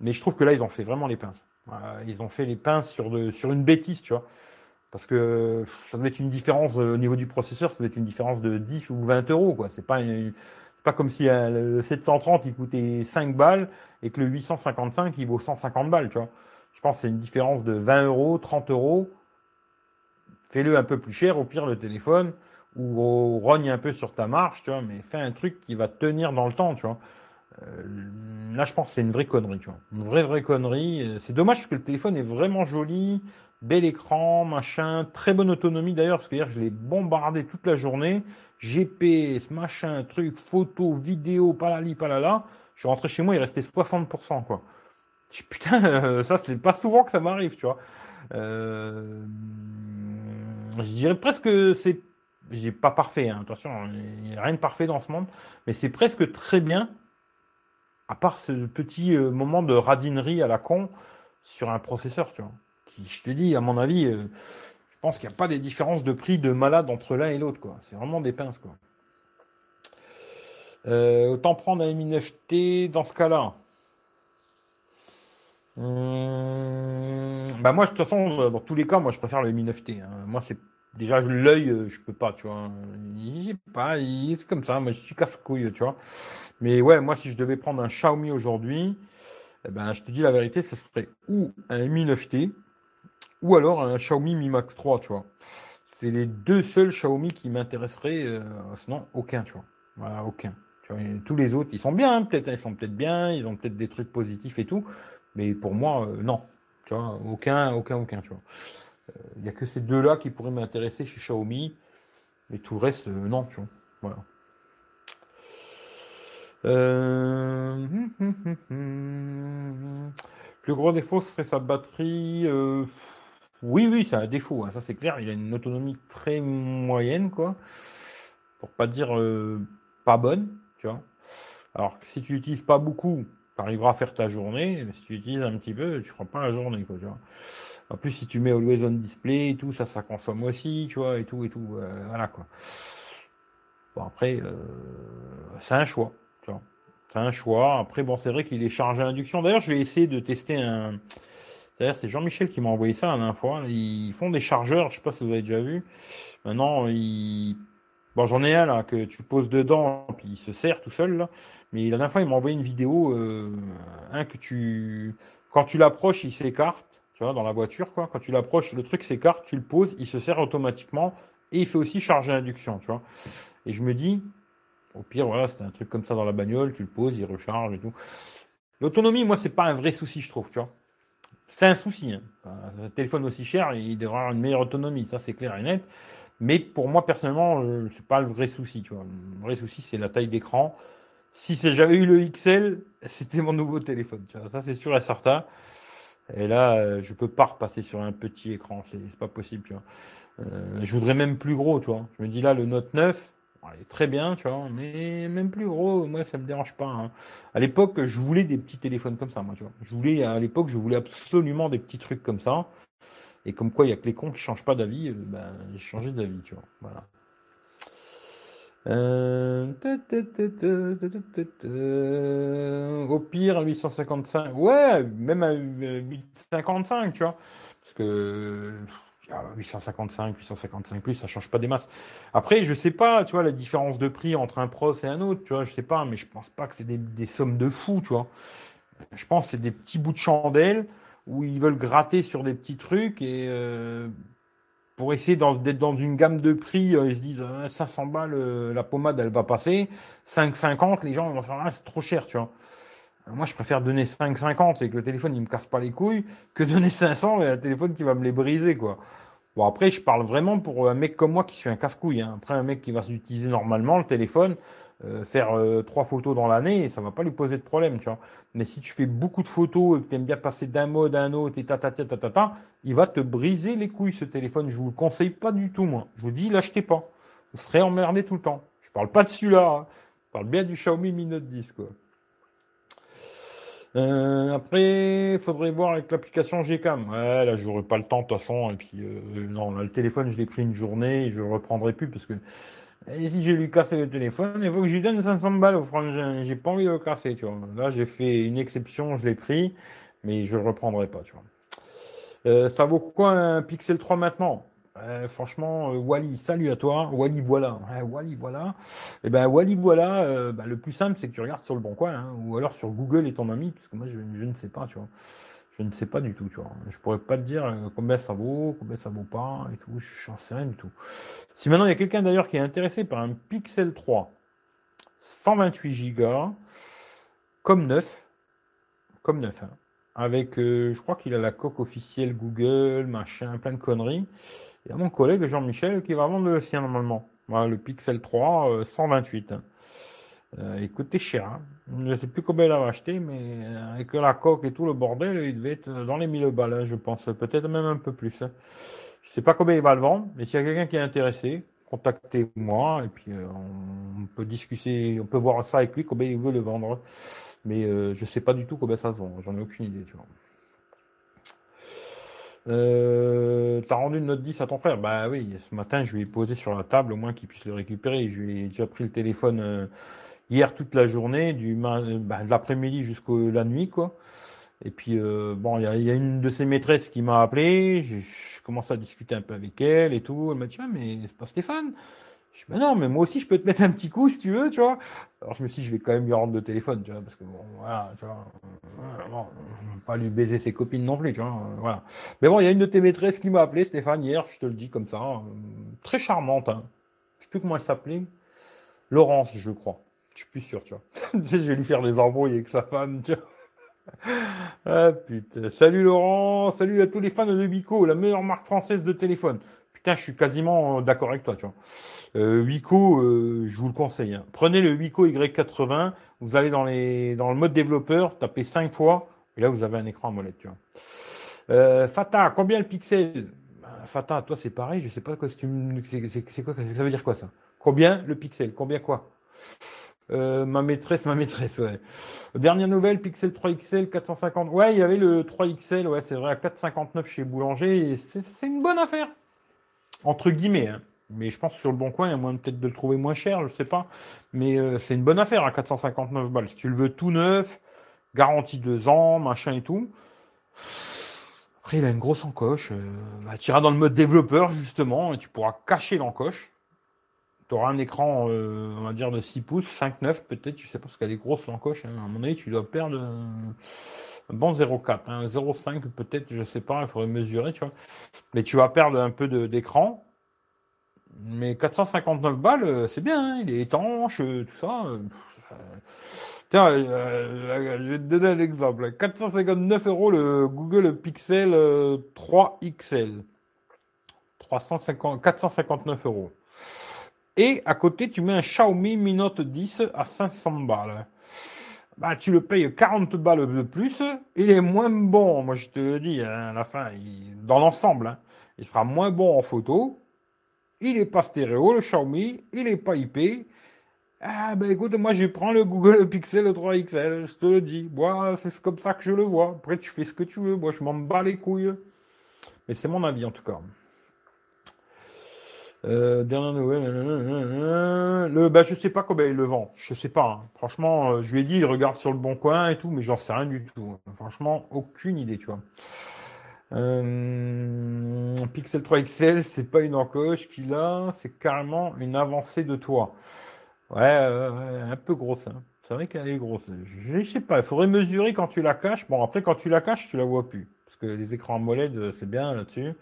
[0.02, 1.44] Mais je trouve que là, ils ont fait vraiment les pinces.
[2.06, 4.28] ils ont fait les pinces sur, de, sur une bêtise, tu vois.
[4.92, 8.06] Parce que ça doit être une différence au niveau du processeur, ça doit être une
[8.06, 9.70] différence de 10 ou 20 euros, quoi.
[9.70, 10.00] C'est pas,
[10.84, 13.68] pas comme si le 730 il coûtait 5 balles
[14.04, 16.30] et que le 855 il vaut 150 balles, tu vois.
[16.80, 19.10] Je pense que c'est une différence de 20 euros, 30 euros.
[20.50, 22.32] Fais-le un peu plus cher, au pire le téléphone,
[22.78, 25.90] ou rogne un peu sur ta marche, tu vois, mais fais un truc qui va
[25.90, 26.98] tenir dans le temps, tu vois.
[27.64, 27.84] Euh,
[28.56, 29.78] là, je pense que c'est une vraie connerie, tu vois.
[29.92, 31.18] Une vraie, vraie connerie.
[31.20, 33.22] C'est dommage parce que le téléphone est vraiment joli,
[33.62, 37.76] bel écran, machin, très bonne autonomie d'ailleurs, parce que hier, je l'ai bombardé toute la
[37.76, 38.24] journée.
[38.60, 42.46] GPS, machin, truc, photo, vidéo, palali, palala.
[42.76, 44.62] Je suis rentré chez moi, il restait 60%, quoi.
[45.50, 47.78] Putain, euh, ça, c'est pas souvent que ça m'arrive, tu vois.
[48.34, 49.24] Euh,
[50.78, 52.02] je dirais presque que c'est.
[52.52, 55.28] J'ai pas parfait, hein, attention, il n'y a rien de parfait dans ce monde,
[55.68, 56.90] mais c'est presque très bien,
[58.08, 60.90] à part ce petit euh, moment de radinerie à la con
[61.44, 62.52] sur un processeur, tu vois.
[62.88, 66.04] Qui, je te dis, à mon avis, je pense qu'il n'y a pas des différences
[66.04, 67.78] de prix de malade entre l'un et l'autre, quoi.
[67.84, 68.76] C'est vraiment des pinces, quoi.
[70.88, 73.54] autant prendre un Mi 9T dans ce cas-là.
[75.80, 79.64] Hum, bah moi, de toute façon, dans tous les cas, moi, je préfère le Mi
[79.64, 80.02] 9T.
[80.02, 80.26] Hein.
[80.28, 80.58] Moi, c'est
[80.98, 82.70] déjà l'œil, euh, je peux pas, tu vois.
[83.16, 84.80] Il pas, c'est comme ça.
[84.82, 85.96] Moi, je suis casse-couille, tu vois.
[86.60, 88.98] Mais ouais, moi, si je devais prendre un Xiaomi aujourd'hui,
[89.66, 92.52] eh ben, je te dis la vérité, ce serait ou un Mi 9T,
[93.42, 95.26] ou alors un Xiaomi Mi Max 3, tu vois.
[95.86, 98.42] C'est les deux seuls Xiaomi qui m'intéresseraient, euh,
[98.76, 99.66] sinon aucun, tu vois.
[99.96, 100.54] Voilà, aucun.
[101.24, 103.56] Tous les autres, ils sont bien, hein, peut-être, hein, ils sont peut-être bien, ils ont
[103.56, 104.84] peut-être des trucs positifs et tout,
[105.36, 106.42] mais pour moi, euh, non.
[106.86, 108.22] Tu vois, aucun, aucun, aucun.
[109.36, 111.76] Il n'y a que ces deux-là qui pourraient m'intéresser chez Xiaomi,
[112.50, 113.68] mais tout le reste, euh, non, tu vois.
[114.02, 114.18] Voilà.
[116.66, 117.88] Euh...
[120.62, 122.46] Plus gros défaut serait sa batterie.
[122.46, 122.86] Euh,
[123.64, 125.20] oui, oui, c'est un défaut, hein, ça c'est clair.
[125.20, 127.56] Il a une autonomie très moyenne, quoi.
[128.60, 129.60] Pour pas dire euh,
[130.06, 131.02] pas bonne, tu vois.
[131.76, 133.26] Alors que si tu n'utilises pas beaucoup,
[133.60, 134.86] tu arriveras à faire ta journée.
[134.94, 137.18] Si tu utilises un petit peu, tu feras pas la journée, quoi, tu vois.
[137.90, 141.00] En plus, si tu mets Always On Display et tout, ça, ça consomme aussi, tu
[141.00, 141.78] vois, et tout, et tout.
[141.78, 142.46] Euh, voilà, quoi.
[143.96, 144.40] Bon, après,
[145.60, 146.12] c'est un choix.
[147.12, 147.80] C'est un choix.
[147.80, 149.42] Après, bon, c'est vrai qu'il est chargé à induction.
[149.42, 151.00] D'ailleurs, je vais essayer de tester un.
[151.80, 153.64] D'ailleurs, c'est Jean-Michel qui m'a envoyé ça la dernière fois.
[153.68, 155.84] Ils font des chargeurs, je sais pas si vous avez déjà vu.
[156.46, 157.58] Maintenant, ils.
[158.16, 161.18] Bon, j'en ai un là que tu poses dedans, puis il se sert tout seul.
[161.18, 161.30] Là.
[161.72, 163.52] Mais la dernière fois, il m'a envoyé une vidéo, euh,
[164.30, 165.16] que tu.
[165.52, 168.10] Quand tu l'approches, il s'écarte, tu vois, dans la voiture, quoi.
[168.12, 171.14] Quand tu l'approches, le truc s'écarte, tu le poses, il se sert automatiquement
[171.52, 173.02] et il fait aussi charger induction, tu vois.
[173.66, 174.22] Et je me dis,
[174.96, 177.26] au pire, voilà, c'était un truc comme ça dans la bagnole, tu le poses, il
[177.26, 177.94] recharge et tout.
[178.82, 180.70] L'autonomie, moi, c'est pas un vrai souci, je trouve, tu vois.
[181.48, 182.14] C'est un souci.
[182.14, 182.22] Hein.
[182.46, 185.84] Un téléphone aussi cher, il devrait avoir une meilleure autonomie, ça c'est clair et net.
[186.40, 189.04] Mais pour moi, personnellement, euh, c'est pas le vrai souci, tu vois.
[189.04, 190.76] Le vrai souci, c'est la taille d'écran.
[191.34, 194.26] Si j'avais eu le XL, c'était mon nouveau téléphone.
[194.52, 195.46] Ça, c'est sûr et certain.
[196.36, 198.84] Et là, euh, je peux pas repasser sur un petit écran.
[198.92, 199.82] C'est pas possible.
[200.40, 201.92] Euh, je voudrais même plus gros, tu.
[202.18, 203.34] Je me dis là, le Note 9,
[203.76, 206.88] il est très bien, tu mais même plus gros, moi ça me dérange pas.
[206.88, 207.12] Hein.
[207.54, 209.56] À l'époque, je voulais des petits téléphones comme ça, moi.
[209.56, 212.68] Je voulais, à l'époque, je voulais absolument des petits trucs comme ça.
[213.46, 215.54] Et comme quoi, il n'y a que les cons qui changent pas d'avis, euh, ben,
[215.74, 216.64] j'ai changé d'avis, tu vois.
[216.82, 217.06] Voilà.
[218.88, 219.74] Euh,
[223.08, 224.56] au pire, 855.
[224.56, 227.38] Ouais, même à 855, tu vois.
[227.82, 228.74] Parce que
[229.58, 231.88] 855, 855 plus, ça change pas des masses.
[232.34, 235.22] Après, je sais pas, tu vois, la différence de prix entre un Pros et un
[235.22, 237.70] autre, tu vois, je sais pas, mais je pense pas que c'est des, sommes de
[237.70, 238.28] fou, tu vois.
[239.14, 240.88] Je pense que c'est des petits bouts de chandelle
[241.28, 244.10] où ils veulent gratter sur des petits trucs et euh,
[245.00, 248.34] pour essayer d'être dans une gamme de prix, euh, ils se disent 500 ah, balles,
[248.34, 249.88] euh, la pommade elle va passer,
[250.28, 252.52] 5,50, les gens vont se dire ah, c'est trop cher, tu vois.
[253.32, 256.26] Moi, je préfère donner 5,50 et que le téléphone il me casse pas les couilles
[256.54, 258.98] que donner 500 et un téléphone qui va me les briser, quoi.
[259.56, 262.20] Bon, après, je parle vraiment pour un mec comme moi qui suis un casse-couille.
[262.20, 262.34] Hein.
[262.36, 264.58] Après, un mec qui va s'utiliser normalement, le téléphone,
[265.06, 268.06] euh, faire euh, trois photos dans l'année, ça va pas lui poser de problème, tu
[268.06, 268.18] vois.
[268.54, 271.16] Mais si tu fais beaucoup de photos et que tu aimes bien passer d'un mode
[271.16, 271.80] à un autre et ta
[272.84, 274.70] il va te briser les couilles, ce téléphone.
[274.70, 276.08] Je vous le conseille pas du tout, moi.
[276.18, 277.10] Je vous dis, l'achetez pas.
[277.54, 278.62] Vous serez emmerdé tout le temps.
[278.82, 279.70] Je parle pas de celui-là.
[279.70, 279.88] Hein.
[280.28, 281.86] Je parle bien du Xiaomi Mi Note 10, quoi.
[283.96, 287.10] Euh, après, il faudrait voir avec l'application Gcam.
[287.10, 288.72] Ouais, là, j'aurai pas le temps de toute façon.
[288.72, 289.02] Et puis,
[289.50, 292.34] non, le téléphone, je l'ai pris une journée et je le reprendrai plus parce que
[293.08, 295.76] et si j'ai lui cassé le téléphone, il faut que je lui donne 500 balles
[295.76, 296.44] au frangin.
[296.44, 297.58] J'ai pas envie de le casser, tu vois.
[297.76, 299.76] Là, j'ai fait une exception, je l'ai pris,
[300.24, 301.44] mais je le reprendrai pas, tu vois.
[302.46, 304.66] Euh, ça vaut quoi un Pixel 3 maintenant?
[305.28, 307.10] Franchement, euh, Wally, salut à toi.
[307.14, 307.80] Wally, voilà.
[308.04, 308.76] Wally, voilà.
[309.24, 310.24] Eh ben Wally, voilà.
[310.24, 312.58] Euh, bah, le plus simple, c'est que tu regardes sur le bon coin, hein, ou
[312.58, 315.08] alors sur Google et ton ami, parce que moi, je, ne sais pas, tu vois.
[315.80, 316.72] Je ne sais pas du tout, tu vois.
[316.90, 319.98] Je pourrais pas te dire euh, combien ça vaut, combien ça vaut pas, et tout.
[319.98, 320.92] Je n'en sais rien du tout.
[321.56, 324.30] Si maintenant il y a quelqu'un d'ailleurs qui est intéressé par un Pixel 3,
[325.22, 326.56] 128 Go,
[327.64, 328.26] comme neuf,
[329.24, 329.70] comme neuf, hein,
[330.16, 334.26] avec, je crois qu'il a la coque officielle Google, machin, plein de conneries.
[334.86, 337.30] Il y a mon collègue Jean-Michel qui va vendre le sien normalement.
[337.48, 339.52] le Pixel 3 128.
[339.54, 339.58] Euh.
[340.58, 341.46] Euh, écoutez, cher.
[341.46, 341.62] Hein.
[342.00, 344.86] Je ne sais plus combien il a acheté, mais euh, avec la coque et tout
[344.86, 347.24] le bordel, il devait être dans les 1000 balles, hein, je pense.
[347.24, 348.36] Peut-être même un peu plus.
[348.40, 348.50] Je ne
[349.34, 351.64] sais pas combien il va le vendre, mais s'il y a quelqu'un qui est intéressé,
[351.86, 356.52] contactez-moi et puis on peut discuter, on peut voir ça avec lui, combien il veut
[356.52, 357.00] le vendre.
[357.66, 359.36] Mais je ne sais pas du tout combien ça se vend.
[359.42, 360.04] J'en ai aucune idée.
[360.06, 360.26] Tu vois.
[362.68, 364.98] Euh, T'as rendu une note 10 à ton frère?
[364.98, 367.66] Bah oui, ce matin, je lui ai posé sur la table, au moins qu'il puisse
[367.66, 368.30] le récupérer.
[368.30, 369.88] Je lui ai déjà pris le téléphone euh,
[370.50, 374.16] hier toute la journée, du bah, de l'après-midi jusqu'à la nuit, quoi.
[374.86, 378.04] Et puis, euh, bon, il y a, une de ses maîtresses qui m'a appelé.
[378.04, 378.18] Je,
[378.64, 380.50] commence à discuter un peu avec elle et tout.
[380.52, 381.94] Elle m'a dit, ah, mais c'est pas Stéphane.
[382.54, 384.38] Je dis, bah non, mais moi aussi, je peux te mettre un petit coup si
[384.38, 385.00] tu veux, tu vois.
[385.42, 387.22] Alors, je me suis dit, je vais quand même lui rendre le téléphone, tu vois,
[387.22, 388.46] parce que bon, voilà, tu vois.
[389.00, 389.46] euh, bon,
[390.06, 391.50] pas lui baiser ses copines non plus, tu vois.
[391.50, 392.04] euh, voilà.
[392.42, 394.60] Mais bon, il y a une de tes maîtresses qui m'a appelé, Stéphane, hier, je
[394.60, 395.18] te le dis comme ça.
[395.18, 395.40] euh,
[396.04, 396.84] très charmante, hein.
[397.40, 398.24] Je sais plus comment elle s'appelait.
[399.10, 400.00] Laurence, je crois.
[400.40, 401.02] Je suis plus sûr, tu vois.
[401.34, 403.44] Je vais lui faire des embrouilles avec sa femme, tu vois.
[404.86, 405.70] Ah putain.
[405.70, 409.60] Salut Laurent, salut à tous les fans de Wico, la meilleure marque française de téléphone.
[409.92, 411.74] Putain, je suis quasiment euh, d'accord avec toi, tu vois.
[412.38, 414.34] Euh, Wico, euh, je vous le conseille.
[414.34, 414.46] hein.
[414.54, 419.28] Prenez le Wico Y80, vous allez dans le mode développeur, tapez 5 fois,
[419.58, 420.78] et là vous avez un écran AMOLED, tu vois.
[421.70, 423.50] Euh, Fata, combien le pixel?
[423.82, 425.58] Ben, Fata, toi c'est pareil, je sais pas quoi, c'est
[426.06, 427.50] c'est- c'est- c'est quoi, ça veut dire quoi ça?
[427.80, 428.74] Combien le pixel?
[428.74, 429.30] Combien quoi?
[430.32, 432.00] Euh, ma maîtresse, ma maîtresse, ouais.
[432.56, 434.70] Dernière nouvelle, Pixel 3 XL 450.
[434.72, 438.18] Ouais, il y avait le 3 XL, ouais, c'est vrai, à 459 chez Boulanger.
[438.32, 439.28] C'est une bonne affaire.
[440.24, 441.02] Entre guillemets, hein.
[441.32, 442.94] Mais je pense que sur le bon coin, il y a moyen peut-être de le
[442.94, 444.08] trouver moins cher, je sais pas.
[444.52, 446.70] Mais euh, c'est une bonne affaire à 459 balles.
[446.70, 447.80] Si tu le veux tout neuf,
[448.34, 450.12] garantie 2 ans, machin et tout.
[451.84, 452.92] Après, il a une grosse encoche.
[452.92, 452.98] Euh,
[453.46, 456.72] bah, tu iras dans le mode développeur, justement, et tu pourras cacher l'encoche.
[457.70, 460.98] Tu auras un écran, euh, on va dire, de 6 pouces, 5,9 peut-être, je sais
[460.98, 462.04] pas, parce qu'elle est grosse l'encoche.
[462.06, 462.10] hein.
[462.26, 463.46] À mon avis, tu dois perdre euh,
[464.52, 467.92] un bon 0,4, hein, 0,5 peut-être, je sais pas, il faudrait mesurer, tu vois.
[468.56, 470.26] Mais tu vas perdre un peu d'écran.
[471.42, 475.06] Mais 459 balles, euh, c'est bien, hein, il est étanche, tout ça.
[476.72, 479.12] Tiens, je vais te donner un exemple.
[479.14, 483.44] 459 euros le Google Pixel euh, 3 XL.
[484.60, 486.52] 350, 459 euros.
[487.62, 491.26] Et à côté, tu mets un Xiaomi Mi Note 10 à 500 balles.
[492.18, 494.22] Bah, tu le payes 40 balles de plus.
[494.56, 497.80] Il est moins bon, moi je te le dis, hein, à la fin, il- dans
[497.80, 498.28] l'ensemble.
[498.28, 498.38] hein.
[498.78, 500.22] il sera moins bon en photo.
[501.02, 502.64] Il est pas stéréo, le Xiaomi.
[502.72, 503.68] Il est pas IP.
[504.40, 508.10] Ah, ben écoute, moi je prends le Google Pixel 3 XL, je te le dis.
[508.14, 509.72] Moi, c'est comme ça que je le vois.
[509.80, 510.78] Après, tu fais ce que tu veux.
[510.78, 511.94] Moi, je m'en bats les couilles.
[512.88, 513.80] Mais c'est mon avis en tout cas.
[516.06, 517.04] Euh, dernière nouvelle.
[518.54, 519.92] Le, bah, je sais pas combien il le vend.
[519.96, 520.62] Je sais pas.
[520.64, 520.70] hein.
[520.76, 523.22] Franchement, euh, je lui ai dit, il regarde sur le bon coin et tout, mais
[523.22, 524.18] j'en sais rien du tout.
[524.36, 525.80] Franchement, aucune idée, tu vois.
[526.94, 532.96] Euh, Pixel 3 XL, c'est pas une encoche qu'il a, c'est carrément une avancée de
[532.96, 533.36] toi.
[534.12, 535.68] Ouais, euh, ouais, un peu grosse.
[535.68, 535.84] hein.
[536.04, 536.90] C'est vrai qu'elle est grosse.
[537.06, 539.28] Je, je sais pas, il faudrait mesurer quand tu la caches.
[539.30, 540.90] Bon, après, quand tu la caches, tu la vois plus.
[541.06, 543.14] Parce que les écrans AMOLED, euh, c'est bien là-dessus.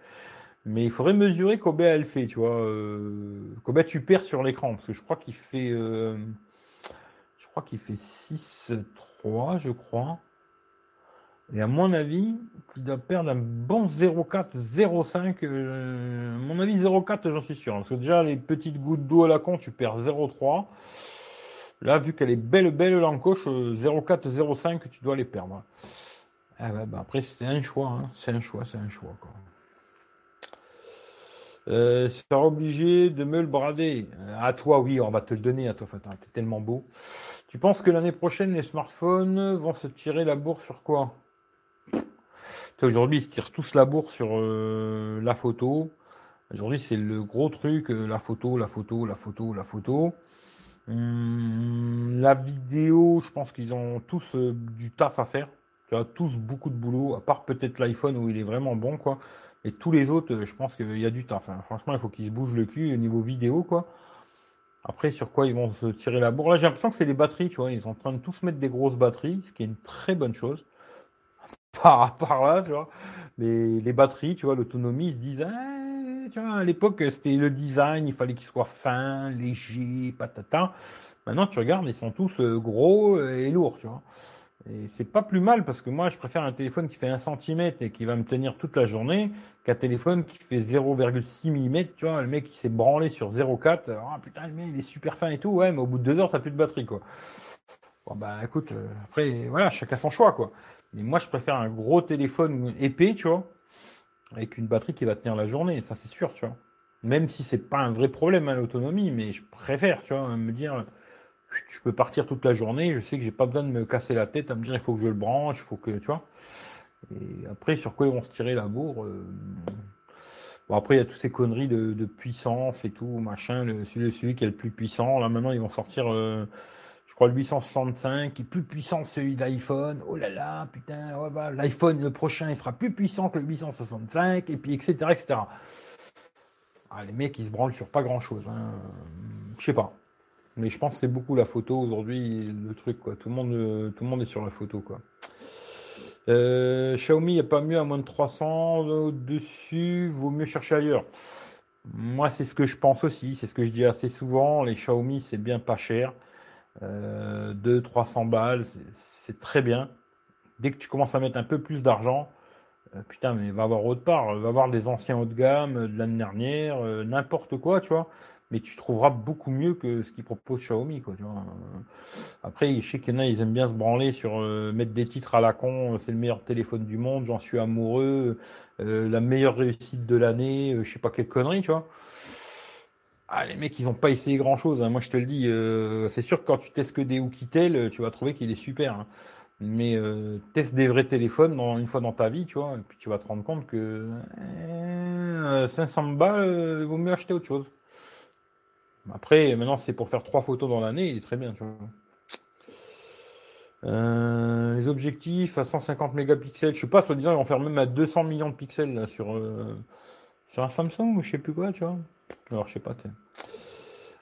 [0.67, 2.59] Mais il faudrait mesurer combien elle fait, tu vois.
[2.59, 4.75] euh, combien tu perds sur l'écran.
[4.75, 5.69] Parce que je crois qu'il fait.
[5.71, 6.17] euh,
[7.37, 10.19] je crois qu'il fait 6,3, je crois.
[11.53, 12.37] Et à mon avis,
[12.73, 15.35] tu dois perdre un bon 0,4, 0,5.
[15.45, 17.73] euh, à mon avis, 0,4, j'en suis sûr.
[17.75, 20.65] Parce que déjà, les petites gouttes d'eau à la con, tu perds 0,3.
[21.81, 25.63] Là, vu qu'elle est belle, belle l'encoche, euh, 0,4, 0,5, tu dois les perdre.
[26.59, 27.87] Ah bah après, c'est un choix.
[27.89, 28.11] hein.
[28.15, 29.15] C'est un choix, c'est un choix.
[29.21, 29.31] Quoi.
[31.67, 34.07] Euh, sera obligé de me le brader.
[34.39, 36.11] À toi, oui, on va te le donner à toi, Fatin.
[36.11, 36.85] T'es tellement beau.
[37.47, 41.13] Tu penses que l'année prochaine, les smartphones vont se tirer la bourre sur quoi?
[42.81, 45.89] Aujourd'hui, ils se tirent tous la bourre sur euh, la photo.
[46.53, 50.13] Aujourd'hui, c'est le gros truc, euh, la photo, la photo, la photo, la photo.
[50.87, 55.49] Hum, la vidéo, je pense qu'ils ont tous euh, du taf à faire.
[55.89, 58.97] Tu as tous beaucoup de boulot, à part peut-être l'iPhone où il est vraiment bon,
[58.97, 59.17] quoi.
[59.71, 61.49] Tous les autres, euh, je pense qu'il y a du taf.
[61.49, 61.61] hein.
[61.65, 63.87] Franchement, il faut qu'ils se bougent le cul au niveau vidéo, quoi.
[64.83, 66.51] Après, sur quoi ils vont se tirer la bourre?
[66.51, 67.71] Là, j'ai l'impression que c'est des batteries, tu vois.
[67.71, 70.15] Ils sont en train de tous mettre des grosses batteries, ce qui est une très
[70.15, 70.65] bonne chose.
[71.81, 72.89] Par, par là, tu vois.
[73.37, 75.45] Les, les batteries, tu vois, l'autonomie, ils se disent,
[76.35, 80.73] Ah, à l'époque, c'était le design, il fallait qu'il soit fin, léger, patata.
[81.25, 84.01] Maintenant, tu regardes, ils sont tous euh, gros et lourds, tu vois.
[84.69, 87.17] Et c'est pas plus mal parce que moi, je préfère un téléphone qui fait 1
[87.17, 89.31] cm et qui va me tenir toute la journée
[89.63, 91.87] qu'un téléphone qui fait 0,6 mm.
[91.95, 93.79] Tu vois, le mec qui s'est branlé sur 0,4.
[93.89, 95.51] Ah putain, le mec, il est super fin et tout.
[95.51, 97.01] Ouais, mais au bout de deux heures, t'as plus de batterie, quoi.
[98.05, 100.51] Bon, bah écoute, euh, après, voilà, chacun son choix, quoi.
[100.93, 103.49] Mais moi, je préfère un gros téléphone épais, tu vois,
[104.33, 105.81] avec une batterie qui va tenir la journée.
[105.81, 106.55] Ça, c'est sûr, tu vois.
[107.03, 110.51] Même si c'est pas un vrai problème à l'autonomie, mais je préfère, tu vois, me
[110.51, 110.85] dire
[111.69, 114.13] je peux partir toute la journée, je sais que j'ai pas besoin de me casser
[114.13, 116.07] la tête à me dire il faut que je le branche, il faut que tu
[116.07, 116.25] vois.
[117.15, 119.25] Et après sur quoi ils vont se tirer la bourre euh,
[120.67, 124.43] Bon après il y a toutes ces conneries de, puissance et tout machin, celui, qui
[124.43, 125.19] est le plus puissant.
[125.19, 126.45] Là maintenant ils vont sortir, euh,
[127.07, 130.01] je crois le 865 qui est plus puissant que celui d'iPhone.
[130.07, 134.49] Oh là là, putain, bah, l'iPhone le prochain il sera plus puissant que le 865
[134.49, 135.39] et puis etc etc.
[136.89, 138.43] Ah, les mecs ils se branlent sur pas grand chose.
[138.49, 138.73] Hein.
[139.59, 139.93] Je sais pas.
[140.57, 143.15] Mais je pense que c'est beaucoup la photo aujourd'hui, le truc quoi.
[143.15, 144.99] Tout le monde, tout le monde est sur la photo quoi.
[146.29, 150.75] Euh, Xiaomi, il n'y a pas mieux à moins de 300 au-dessus, vaut mieux chercher
[150.75, 151.05] ailleurs.
[151.93, 154.63] Moi, c'est ce que je pense aussi, c'est ce que je dis assez souvent.
[154.63, 156.13] Les Xiaomi, c'est bien pas cher.
[156.83, 159.89] Euh, 200-300 balles, c'est très bien.
[160.59, 162.29] Dès que tu commences à mettre un peu plus d'argent,
[162.95, 164.35] euh, putain, mais va voir autre part.
[164.35, 168.09] Va voir des anciens haut de gamme de l'année dernière, euh, n'importe quoi, tu vois
[168.51, 171.01] mais tu trouveras beaucoup mieux que ce qu'ils propose Xiaomi.
[171.01, 171.43] Quoi, tu vois.
[172.43, 174.93] Après, je sais qu'il y en a, ils aiment bien se branler sur euh, mettre
[174.93, 178.39] des titres à la con, c'est le meilleur téléphone du monde, j'en suis amoureux,
[178.79, 181.87] euh, la meilleure réussite de l'année, euh, je sais pas quelle connerie, tu vois.
[183.27, 184.81] Ah, les mecs, ils n'ont pas essayé grand chose.
[184.81, 184.89] Hein.
[184.89, 185.43] Moi, je te le dis,
[186.13, 188.93] c'est sûr que quand tu testes que des Oukitel, tu vas trouver qu'il est super.
[188.93, 189.07] Hein.
[189.59, 189.99] Mais
[190.53, 193.17] teste des vrais téléphones une fois dans ta vie, tu vois, et puis tu vas
[193.19, 194.07] te rendre compte que
[195.67, 197.65] 500 balles, il vaut mieux acheter autre chose.
[199.13, 201.73] Après, maintenant, c'est pour faire trois photos dans l'année, il est très bien, tu vois.
[203.83, 207.85] Euh, les objectifs à 150 mégapixels, je sais pas, soi-disant, ils vont faire même à
[207.85, 209.77] 200 millions de pixels là, sur, euh,
[210.49, 211.97] sur un Samsung ou je sais plus quoi, tu vois.
[212.51, 212.95] Alors, je sais pas.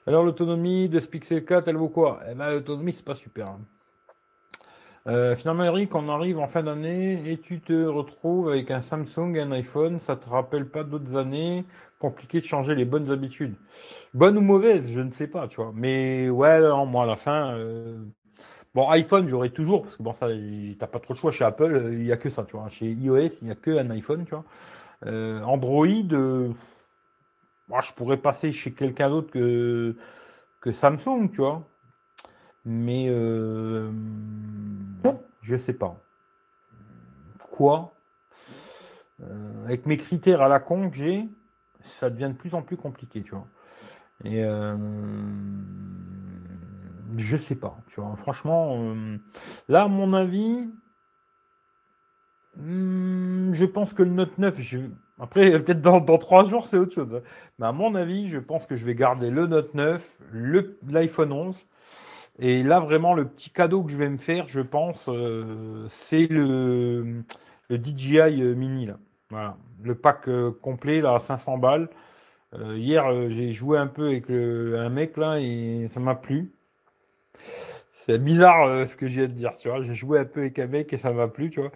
[0.06, 2.20] Alors, l'autonomie de ce Pixel 4, elle vaut quoi?
[2.30, 3.48] Eh ben, l'autonomie, c'est pas super.
[3.48, 3.60] Hein.
[5.08, 9.34] Euh, finalement, Eric, on arrive en fin d'année et tu te retrouves avec un Samsung
[9.36, 10.00] et un iPhone.
[10.00, 11.64] Ça te rappelle pas d'autres années
[11.98, 13.54] compliqué de changer les bonnes habitudes.
[14.14, 15.72] Bonnes ou mauvaises, je ne sais pas, tu vois.
[15.74, 17.96] Mais ouais, moi, à la fin, euh,
[18.74, 20.28] bon, iPhone, j'aurais toujours, parce que bon, ça,
[20.78, 22.68] t'as pas trop de choix chez Apple, euh, il n'y a que ça, tu vois.
[22.68, 24.44] Chez iOS, il n'y a que un iPhone, tu vois.
[25.44, 26.52] Android, je
[27.94, 29.94] pourrais passer chez quelqu'un d'autre que
[30.72, 31.62] Samsung, tu vois.
[32.68, 33.92] Mais euh,
[35.40, 35.96] je sais pas.
[37.52, 37.94] Quoi?
[39.22, 41.28] Euh, Avec mes critères à la con que j'ai,
[41.84, 43.46] ça devient de plus en plus compliqué, tu vois.
[44.24, 44.76] Et euh,
[47.16, 48.16] je sais pas, tu vois.
[48.16, 48.94] Franchement,
[49.68, 50.68] là, à mon avis,
[52.56, 54.78] hmm, je pense que le Note 9, je...
[55.20, 57.22] après, peut-être dans, trois jours, c'est autre chose.
[57.60, 60.18] Mais à mon avis, je pense que je vais garder le Note 9,
[60.82, 61.64] l'iPhone 11
[62.38, 66.26] et là, vraiment, le petit cadeau que je vais me faire, je pense, euh, c'est
[66.26, 67.22] le,
[67.70, 68.86] DJI euh, Mini.
[68.86, 68.98] Là.
[69.30, 69.56] Voilà.
[69.82, 71.88] Le pack euh, complet, là, à 500 balles.
[72.74, 76.52] hier, j'ai joué un peu avec un mec, là, et ça m'a plu.
[78.06, 79.82] C'est bizarre ce que j'ai à te dire, tu vois.
[79.82, 81.72] J'ai joué un peu avec un mec et ça m'a plu, tu vois.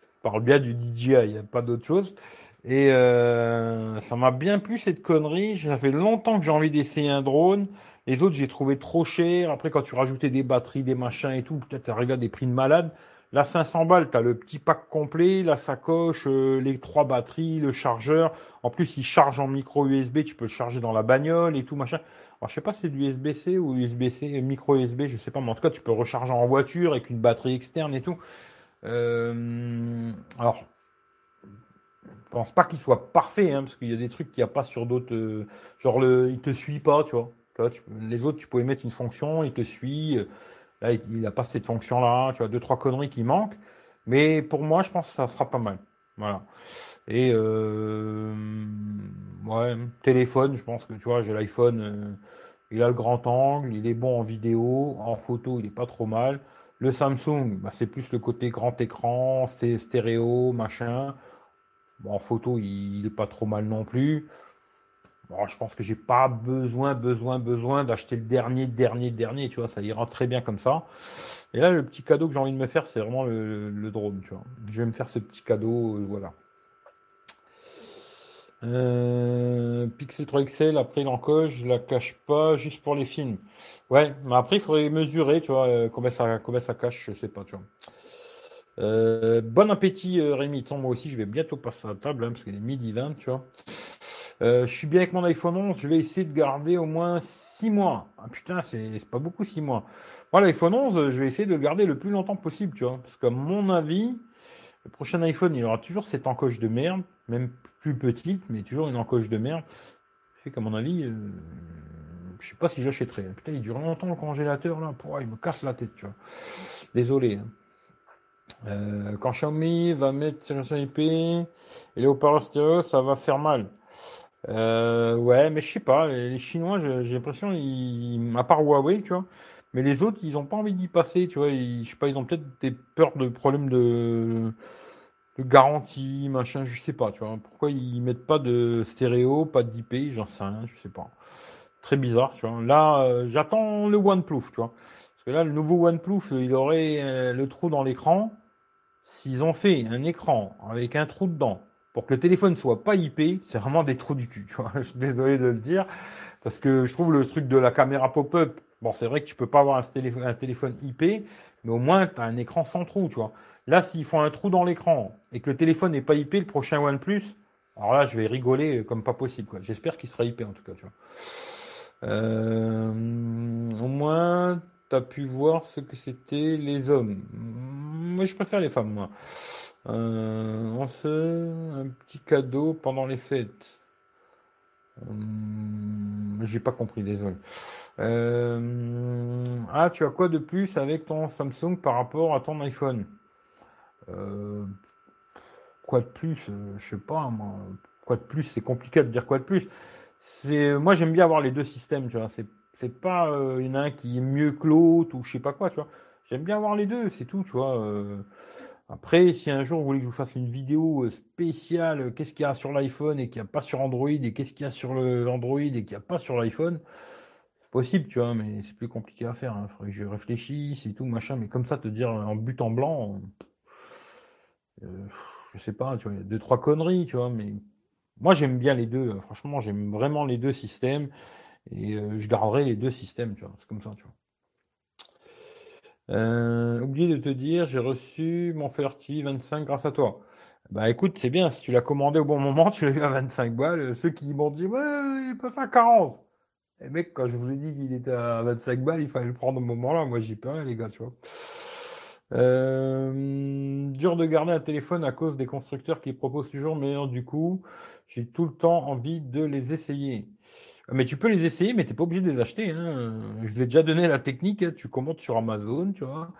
[0.00, 2.14] Je parle bien du DJI, il n'y a pas d'autre chose.
[2.64, 5.58] Et ça m'a bien plu cette connerie.
[5.58, 7.68] Ça fait longtemps que j'ai envie d'essayer un drone.
[8.06, 9.50] Les autres, j'ai trouvé trop cher.
[9.50, 12.46] Après, quand tu rajoutais des batteries, des machins et tout, peut-être tu regardes des prix
[12.46, 12.92] de malade.
[13.32, 17.60] Là, 500 balles, tu as le petit pack complet, la sacoche, euh, les trois batteries,
[17.60, 18.32] le chargeur.
[18.62, 21.64] En plus, il charge en micro USB, tu peux le charger dans la bagnole et
[21.64, 21.98] tout, machin.
[22.40, 25.40] Alors, je sais pas si c'est du USB-C ou USB-C, micro USB, je sais pas,
[25.40, 28.18] mais en tout cas, tu peux recharger en voiture avec une batterie externe et tout.
[28.84, 30.64] Euh, alors,
[31.44, 34.50] je pense pas qu'il soit parfait, hein, parce qu'il y a des trucs qu'il n'y
[34.50, 35.14] a pas sur d'autres.
[35.14, 35.46] Euh,
[35.78, 37.32] genre, le, il te suit pas, tu vois
[38.00, 40.18] les autres, tu pouvais mettre une fonction, il te suit.
[40.80, 42.32] Là, il n'a pas cette fonction-là.
[42.32, 43.56] Tu vois, deux, trois conneries qui manquent.
[44.06, 45.78] Mais pour moi, je pense que ça sera pas mal.
[46.16, 46.42] Voilà.
[47.08, 48.34] Et euh,
[49.46, 52.14] ouais, téléphone, je pense que tu vois, j'ai l'iPhone, euh,
[52.70, 55.86] il a le grand angle, il est bon en vidéo, en photo, il est pas
[55.86, 56.40] trop mal.
[56.78, 61.14] Le Samsung, bah, c'est plus le côté grand écran, c'est stéréo, machin.
[62.08, 64.28] en photo, il, n'est est pas trop mal non plus
[65.46, 69.68] je pense que j'ai pas besoin, besoin, besoin d'acheter le dernier, dernier, dernier, tu vois,
[69.68, 70.84] ça ira très bien comme ça.
[71.54, 74.20] Et là, le petit cadeau que j'ai envie de me faire, c'est vraiment le, drone,
[74.22, 74.44] tu vois.
[74.70, 76.32] Je vais me faire ce petit cadeau, euh, voilà.
[78.64, 83.36] Euh, Pixel 3 XL, après l'encoche, je la cache pas juste pour les films.
[83.90, 87.12] Ouais, mais après, il faudrait mesurer, tu vois, euh, combien ça, combien ça cache, je
[87.12, 89.40] sais pas, tu vois.
[89.42, 90.64] bon appétit, Rémi.
[90.70, 93.14] moi aussi, je vais bientôt passer à la table, hein, parce qu'il est midi 20,
[93.18, 93.44] tu vois.
[94.42, 97.20] Euh, je suis bien avec mon iPhone 11, je vais essayer de garder au moins
[97.20, 98.08] 6 mois.
[98.18, 99.84] Ah, putain, c'est pas beaucoup 6 mois.
[100.32, 102.98] Moi, l'iPhone 11, je vais essayer de le garder le plus longtemps possible, tu vois.
[103.02, 104.18] Parce qu'à mon avis,
[104.84, 108.88] le prochain iPhone, il aura toujours cette encoche de merde, même plus petite, mais toujours
[108.88, 109.62] une encoche de merde.
[110.42, 111.14] C'est qu'à mon avis, euh,
[112.40, 113.22] je sais pas si j'achèterai.
[113.36, 114.92] Putain, il dure longtemps le congélateur, là.
[115.20, 116.14] il me casse la tête, tu vois.
[116.96, 117.36] Désolé.
[117.36, 117.46] Hein.
[118.66, 121.46] Euh, quand Xiaomi va mettre sur IP et
[121.94, 123.68] les haut-parleurs stéréo, ça va faire mal.
[124.48, 126.08] Euh, ouais, mais je sais pas.
[126.08, 129.24] Les Chinois, j'ai l'impression, ils, à part Huawei, tu vois,
[129.74, 131.48] Mais les autres, ils n'ont pas envie d'y passer, tu vois.
[131.50, 134.52] Ils, je sais pas, ils ont peut-être des peurs de problèmes de,
[135.38, 137.38] de garantie, machin, je sais pas, tu vois.
[137.42, 141.10] Pourquoi ils mettent pas de stéréo, pas d'IP, j'en sais rien, je sais pas.
[141.82, 142.62] Très bizarre, tu vois.
[142.62, 144.74] Là, euh, j'attends le OnePlus, tu vois.
[145.14, 148.32] Parce que là, le nouveau OnePlus, il aurait euh, le trou dans l'écran.
[149.04, 151.62] S'ils ont fait un écran avec un trou dedans,
[151.92, 154.46] pour que le téléphone soit pas IP, c'est vraiment des trous du cul.
[154.76, 155.86] Je suis désolé de le dire.
[156.42, 159.36] Parce que je trouve le truc de la caméra pop-up, bon, c'est vrai que tu
[159.36, 159.82] peux pas avoir un
[160.34, 161.24] téléphone, un IP,
[161.62, 163.08] mais au moins, tu as un écran sans trou.
[163.68, 166.44] Là, s'ils font un trou dans l'écran et que le téléphone n'est pas IP, le
[166.44, 167.22] prochain OnePlus,
[167.76, 169.48] alors là, je vais rigoler comme pas possible.
[169.62, 170.72] J'espère qu'il sera IP en tout cas.
[172.02, 177.22] Euh, au moins, tu as pu voir ce que c'était les hommes.
[177.32, 179.10] Moi, je préfère les femmes, moi.
[179.88, 180.62] Euh.
[181.04, 183.78] Un petit cadeau pendant les fêtes.
[185.08, 187.36] Hum, J'ai pas compris, désolé.
[187.98, 193.06] Euh, ah, tu as quoi de plus avec ton Samsung par rapport à ton iPhone?
[194.08, 194.64] Euh,
[195.86, 196.50] quoi de plus?
[196.78, 197.54] Je sais pas, moi.
[198.04, 198.44] Quoi de plus?
[198.44, 199.68] C'est compliqué de dire quoi de plus.
[200.18, 202.28] C'est, moi, j'aime bien avoir les deux systèmes, tu vois.
[202.28, 202.46] C'est,
[203.00, 205.88] pas un qui est mieux que l'autre ou je sais pas quoi, tu vois.
[206.28, 207.76] J'aime bien avoir les deux, c'est tout, tu vois.
[208.92, 208.94] Euh.
[208.94, 212.44] après, si un jour vous voulez que je vous fasse une vidéo spéciale, qu'est-ce qu'il
[212.44, 214.66] y a sur l'iPhone et qu'il n'y a pas sur Android, et qu'est-ce qu'il y
[214.66, 216.80] a sur le Android et qu'il n'y a pas sur l'iPhone,
[217.60, 219.56] c'est possible, tu vois, mais c'est plus compliqué à faire.
[219.56, 219.68] Hein.
[219.68, 221.36] Faudrait que je réfléchisse et tout, machin.
[221.36, 223.20] Mais comme ça, te dire en but en blanc,
[224.82, 225.06] euh,
[225.54, 227.54] je sais pas, tu vois, il y a deux, trois conneries, tu vois, mais
[228.20, 229.18] moi j'aime bien les deux.
[229.22, 231.08] Franchement, j'aime vraiment les deux systèmes
[231.70, 233.54] et euh, je garderai les deux systèmes, tu vois.
[233.58, 234.12] C'est comme ça, tu vois.
[236.12, 240.20] Euh, oublié de te dire, j'ai reçu mon Ferti 25 grâce à toi.
[240.70, 243.08] Bah écoute, c'est bien, si tu l'as commandé au bon moment, tu l'as eu à
[243.08, 243.94] 25 balles.
[243.96, 246.20] Ceux qui m'ont dit, ouais, il passe à 40.
[246.80, 249.34] Et mec, quand je vous ai dit qu'il était à 25 balles, il fallait le
[249.34, 250.04] prendre au moment-là.
[250.06, 251.12] Moi, j'y peux les gars, tu vois.
[252.32, 257.24] Euh, dur de garder un téléphone à cause des constructeurs qui proposent toujours meilleur du
[257.24, 257.62] coup.
[258.08, 260.28] J'ai tout le temps envie de les essayer.
[260.92, 262.70] Mais tu peux les essayer, mais tu n'es pas obligé de les acheter.
[262.70, 263.20] Hein.
[263.42, 264.62] Je vous ai déjà donné la technique.
[264.62, 264.72] Hein.
[264.76, 266.32] Tu commandes sur Amazon, tu vois.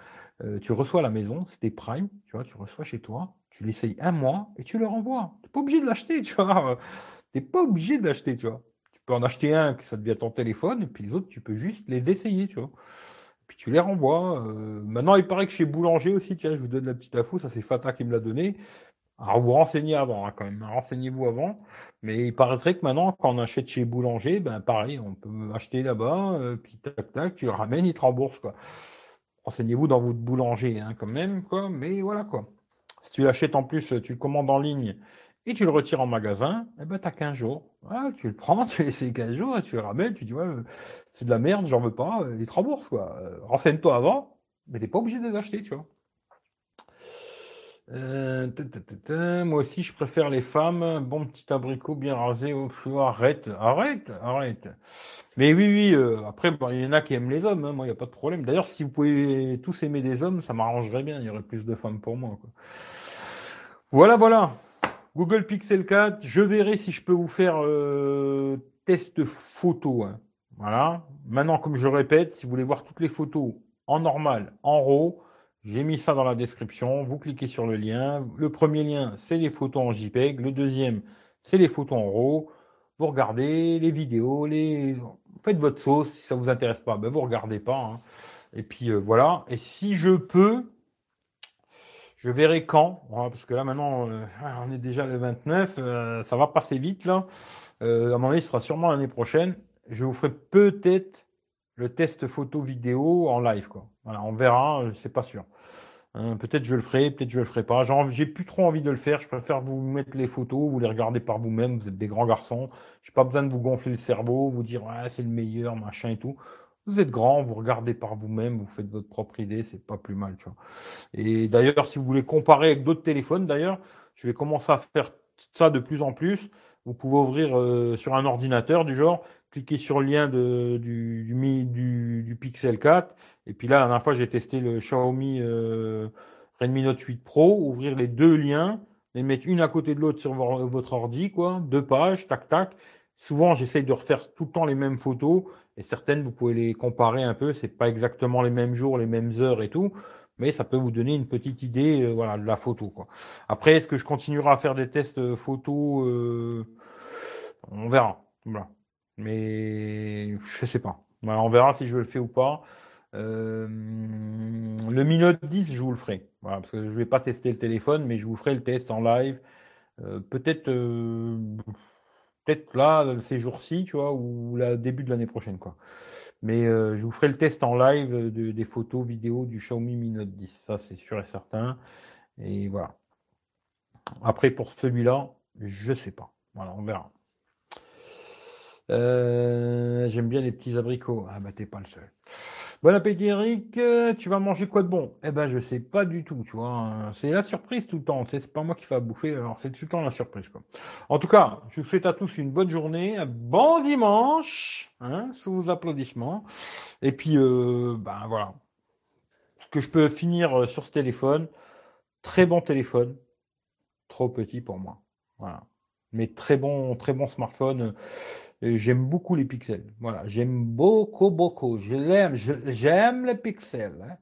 [0.45, 3.65] Euh, tu reçois à la maison, c'était Prime, tu vois, tu reçois chez toi, tu
[3.65, 5.35] l'essayes un mois et tu le renvoies.
[5.43, 6.79] Tu n'es pas obligé de l'acheter, tu vois.
[7.33, 8.63] Tu n'es pas obligé de l'acheter, tu vois.
[8.93, 11.41] Tu peux en acheter un que ça devient ton téléphone, et puis les autres, tu
[11.41, 12.71] peux juste les essayer, tu vois
[13.63, 14.45] tu les renvoies.
[14.45, 17.39] Euh, maintenant, il paraît que chez Boulanger aussi, tiens, je vous donne la petite info,
[17.39, 18.57] ça c'est Fata qui me l'a donné.
[19.23, 21.59] Alors vous renseignez avant, hein, quand même, renseignez-vous avant.
[22.03, 25.83] Mais il paraîtrait que maintenant, quand on achète chez Boulanger, ben pareil, on peut acheter
[25.83, 28.55] là-bas, euh, puis tac tac, tu le ramènes, il te rembourse quoi.
[29.45, 31.69] Renseignez-vous dans votre boulanger, hein, quand même, quoi.
[31.69, 32.49] Mais voilà quoi.
[33.03, 34.97] Si tu l'achètes en plus, tu le commandes en ligne
[35.47, 37.65] et tu le retires en magasin, eh ben, tu as 15 jours.
[38.17, 40.47] tu le prends, tu laisses 15 jours, tu le ramènes, tu dis, ouais,
[41.13, 43.17] c'est de la merde, j'en veux pas, il te rembourse, quoi.
[43.21, 45.87] Euh, renseigne-toi avant, mais t'es pas obligé de les acheter, tu vois.
[47.95, 51.05] Euh, moi aussi, je préfère les femmes.
[51.05, 52.55] Bon petit abricot bien rasé.
[52.55, 54.69] Oh, arrête, arrête, arrête.
[55.37, 55.95] Mais oui, oui.
[55.95, 57.65] Euh, après, il y en a qui aiment les hommes.
[57.65, 58.45] Hein, moi, il n'y a pas de problème.
[58.45, 61.19] D'ailleurs, si vous pouvez tous aimer des hommes, ça m'arrangerait bien.
[61.21, 62.39] Il y aurait plus de femmes pour moi.
[63.91, 64.55] Voilà, voilà.
[65.15, 70.05] Google Pixel 4, je verrai si je peux vous faire euh, test photo.
[70.05, 70.19] Hein.
[70.57, 71.03] Voilà.
[71.29, 73.53] Maintenant, comme je répète, si vous voulez voir toutes les photos
[73.87, 75.23] en normal, en RAW,
[75.65, 77.05] j'ai mis ça dans la description.
[77.05, 78.27] Vous cliquez sur le lien.
[78.37, 80.41] Le premier lien, c'est les photos en JPEG.
[80.41, 81.03] Le deuxième,
[81.41, 82.51] c'est les photos en RAW.
[82.99, 84.97] Vous regardez les vidéos, les...
[85.45, 86.13] faites votre sauce.
[86.13, 87.77] Si ça vous intéresse pas, ben vous regardez pas.
[87.77, 88.01] Hein.
[88.55, 89.45] Et puis euh, voilà.
[89.49, 90.65] Et si je peux,
[92.17, 94.25] je verrai quand, parce que là maintenant, euh,
[94.67, 97.27] on est déjà le 29, euh, ça va passer vite là.
[97.81, 99.57] À mon avis, ce sera sûrement l'année prochaine.
[99.89, 101.27] Je vous ferai peut-être
[101.75, 103.92] le test photo vidéo en live, quoi.
[104.05, 105.45] Voilà, on verra, c'est pas sûr.
[106.15, 107.85] Hein, peut-être je le ferai, peut-être je le ferai pas.
[108.11, 109.21] J'ai plus trop envie de le faire.
[109.21, 111.79] Je préfère vous mettre les photos, vous les regardez par vous-même.
[111.79, 112.69] Vous êtes des grands garçons.
[113.03, 116.19] J'ai pas besoin de vous gonfler le cerveau, vous dire c'est le meilleur, machin et
[116.19, 116.37] tout.
[116.87, 120.17] Vous êtes grand, vous regardez par vous-même, vous faites votre propre idée, c'est pas plus
[120.17, 120.57] mal, tu vois.
[121.15, 123.79] Et d'ailleurs, si vous voulez comparer avec d'autres téléphones, d'ailleurs,
[124.17, 125.13] je vais commencer à faire
[125.55, 126.51] ça de plus en plus.
[126.85, 131.25] Vous pouvez ouvrir euh, sur un ordinateur du genre, cliquer sur le lien de, du,
[131.67, 133.15] du, du, Pixel 4.
[133.47, 136.09] Et puis là, la dernière fois, j'ai testé le Xiaomi euh,
[136.61, 138.81] Redmi Note 8 Pro, ouvrir les deux liens,
[139.15, 142.77] les mettre une à côté de l'autre sur votre ordi, quoi, deux pages, tac, tac.
[143.17, 145.45] Souvent, j'essaye de refaire tout le temps les mêmes photos
[145.77, 147.53] et certaines, vous pouvez les comparer un peu.
[147.53, 149.93] C'est pas exactement les mêmes jours, les mêmes heures et tout,
[150.39, 153.07] mais ça peut vous donner une petite idée, euh, voilà, de la photo, quoi.
[153.49, 156.65] Après, est-ce que je continuerai à faire des tests euh, photos euh,
[157.71, 158.25] On verra.
[158.45, 158.69] Voilà.
[159.19, 161.01] Mais je sais pas.
[161.23, 162.63] on verra si je le fais ou pas.
[163.15, 166.29] Euh, le Mi Note 10, je vous le ferai.
[166.43, 168.63] Voilà, parce que je ne vais pas tester le téléphone, mais je vous ferai le
[168.63, 169.41] test en live.
[170.03, 171.39] Euh, peut-être euh,
[172.45, 175.77] peut-être là, ces jours-ci, tu vois, ou le début de l'année prochaine, quoi.
[176.43, 180.31] Mais je vous ferai le test en live des photos, vidéos du Xiaomi Mi Note
[180.31, 180.49] 10.
[180.67, 181.79] Ça, c'est sûr et certain.
[182.41, 182.97] Et voilà.
[184.23, 186.33] Après, pour celui-là, je sais pas.
[186.55, 187.13] Voilà, on verra.
[188.89, 191.27] J'aime bien les petits abricots.
[191.31, 192.11] Ah bah t'es pas le seul.
[192.83, 193.79] Bon appétit Eric,
[194.19, 195.15] tu vas manger quoi de bon?
[195.23, 197.13] Eh ben je sais pas du tout, tu vois.
[197.15, 198.25] C'est la surprise tout le temps.
[198.29, 200.47] c'est pas moi qui fais à bouffer, alors c'est tout le temps la surprise.
[201.09, 205.31] En tout cas, je vous souhaite à tous une bonne journée, un bon dimanche, hein,
[205.35, 206.43] sous vos applaudissements.
[207.03, 208.55] Et puis, euh, ben voilà.
[209.61, 211.47] Ce que je peux finir euh, sur ce téléphone,
[212.23, 213.17] très bon téléphone,
[214.09, 215.01] trop petit pour moi.
[215.39, 215.63] Voilà.
[216.13, 217.95] Mais très bon, très bon smartphone.
[218.63, 219.93] J'aime beaucoup les pixels.
[220.01, 221.79] Voilà, j'aime beaucoup, beaucoup.
[221.79, 224.01] Je l'aime, j'aime les pixels.
[224.03, 224.17] Hein.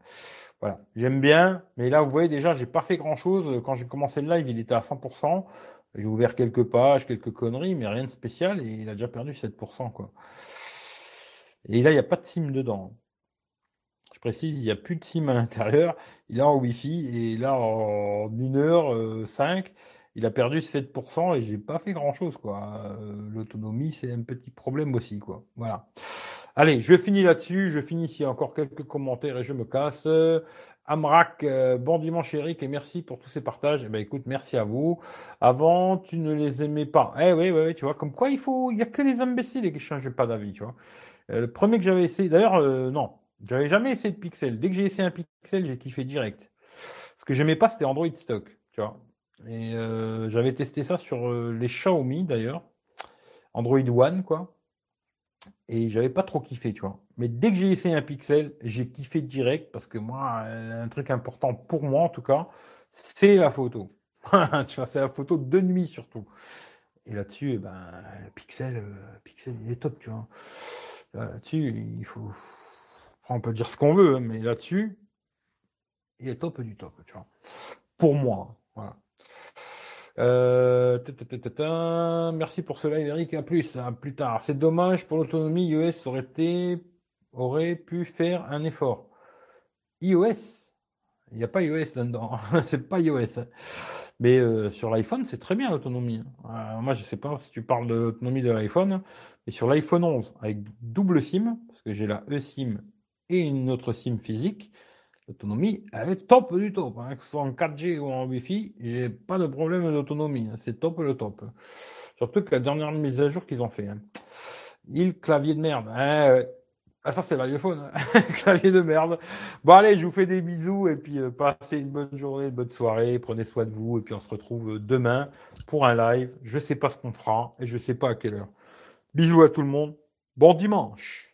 [0.60, 1.62] Voilà, j'aime bien.
[1.76, 3.62] Mais là, vous voyez déjà, j'ai pas fait grand chose.
[3.64, 5.44] Quand j'ai commencé le live, il était à 100%.
[5.94, 8.60] J'ai ouvert quelques pages, quelques conneries, mais rien de spécial.
[8.60, 10.12] Et il a déjà perdu 7%, quoi.
[11.68, 12.96] Et là, il n'y a pas de SIM dedans.
[14.14, 15.96] Je précise, il n'y a plus de SIM à l'intérieur.
[16.30, 17.34] Il est en Wi-Fi.
[17.34, 19.72] Et là, en 1 heure 5,
[20.14, 22.82] il a perdu 7% et j'ai pas fait grand chose quoi.
[22.84, 25.44] Euh, l'autonomie c'est un petit problème aussi quoi.
[25.56, 25.88] Voilà.
[26.56, 27.70] Allez, je finis là-dessus.
[27.70, 30.06] Je finis ici encore quelques commentaires et je me casse.
[30.86, 33.84] Amrak, euh, bon dimanche Eric et merci pour tous ces partages.
[33.84, 35.00] Eh ben écoute, merci à vous.
[35.40, 37.14] Avant, tu ne les aimais pas.
[37.20, 39.20] Eh oui, oui, oui, tu vois, comme quoi il faut, il y a que les
[39.20, 40.74] imbéciles qui changent pas d'avis, tu vois.
[41.30, 43.12] Euh, le premier que j'avais essayé, d'ailleurs, non,
[43.48, 44.58] j'avais jamais essayé de Pixel.
[44.58, 46.50] Dès que j'ai essayé un Pixel, j'ai kiffé direct.
[47.16, 49.00] Ce que j'aimais pas, c'était Android stock, tu vois.
[49.46, 52.62] Et euh, j'avais testé ça sur euh, les Xiaomi d'ailleurs,
[53.54, 54.56] Android One quoi.
[55.68, 57.00] Et j'avais pas trop kiffé, tu vois.
[57.16, 61.10] Mais dès que j'ai essayé un Pixel, j'ai kiffé direct parce que moi, un truc
[61.10, 62.48] important pour moi en tout cas,
[62.92, 63.96] c'est la photo.
[64.68, 66.26] tu vois, c'est la photo de nuit surtout.
[67.06, 70.28] Et là-dessus, eh ben, le Pixel, euh, Pixel, il est top, tu vois.
[71.14, 72.32] Là-dessus, il faut.
[73.28, 74.98] On peut dire ce qu'on veut, hein, mais là-dessus,
[76.20, 77.26] il est top du top, tu vois.
[77.98, 78.59] Pour moi,
[80.18, 80.98] Euh,
[82.32, 83.34] merci pour cela, Eric.
[83.34, 84.42] À plus, à plus tard.
[84.42, 85.68] C'est dommage pour l'autonomie.
[85.68, 86.78] iOS aurait, été,
[87.32, 89.08] aurait pu faire un effort.
[90.00, 90.68] iOS?
[91.32, 92.38] Il n'y a pas iOS là-dedans.
[92.66, 93.44] c'est pas iOS.
[94.20, 96.22] Mais euh, sur l'iPhone, c'est très bien l'autonomie.
[96.44, 99.02] Euh, moi, je ne sais pas si tu parles de l'autonomie de l'iPhone,
[99.46, 102.82] mais sur l'iPhone 11, avec double SIM, parce que j'ai la eSIM
[103.30, 104.72] et une autre SIM physique,
[105.30, 106.98] L'autonomie, elle est top du top.
[106.98, 107.14] Hein.
[107.14, 110.48] Que ce soit en 4G ou en Wi-Fi, j'ai pas de problème d'autonomie.
[110.52, 110.56] Hein.
[110.58, 111.44] C'est top le top.
[112.18, 113.86] Surtout que la dernière mise à jour qu'ils ont fait.
[113.86, 113.98] Hein.
[114.88, 115.86] Il clavier de merde.
[115.88, 117.92] Ah ça c'est l'iPhone.
[118.42, 119.20] clavier de merde.
[119.62, 122.54] Bon allez, je vous fais des bisous et puis euh, passez une bonne journée, une
[122.54, 123.20] bonne soirée.
[123.20, 125.26] Prenez soin de vous et puis on se retrouve euh, demain
[125.68, 126.30] pour un live.
[126.42, 128.48] Je sais pas ce qu'on fera et je sais pas à quelle heure.
[129.14, 129.94] Bisous à tout le monde.
[130.36, 131.29] Bon dimanche.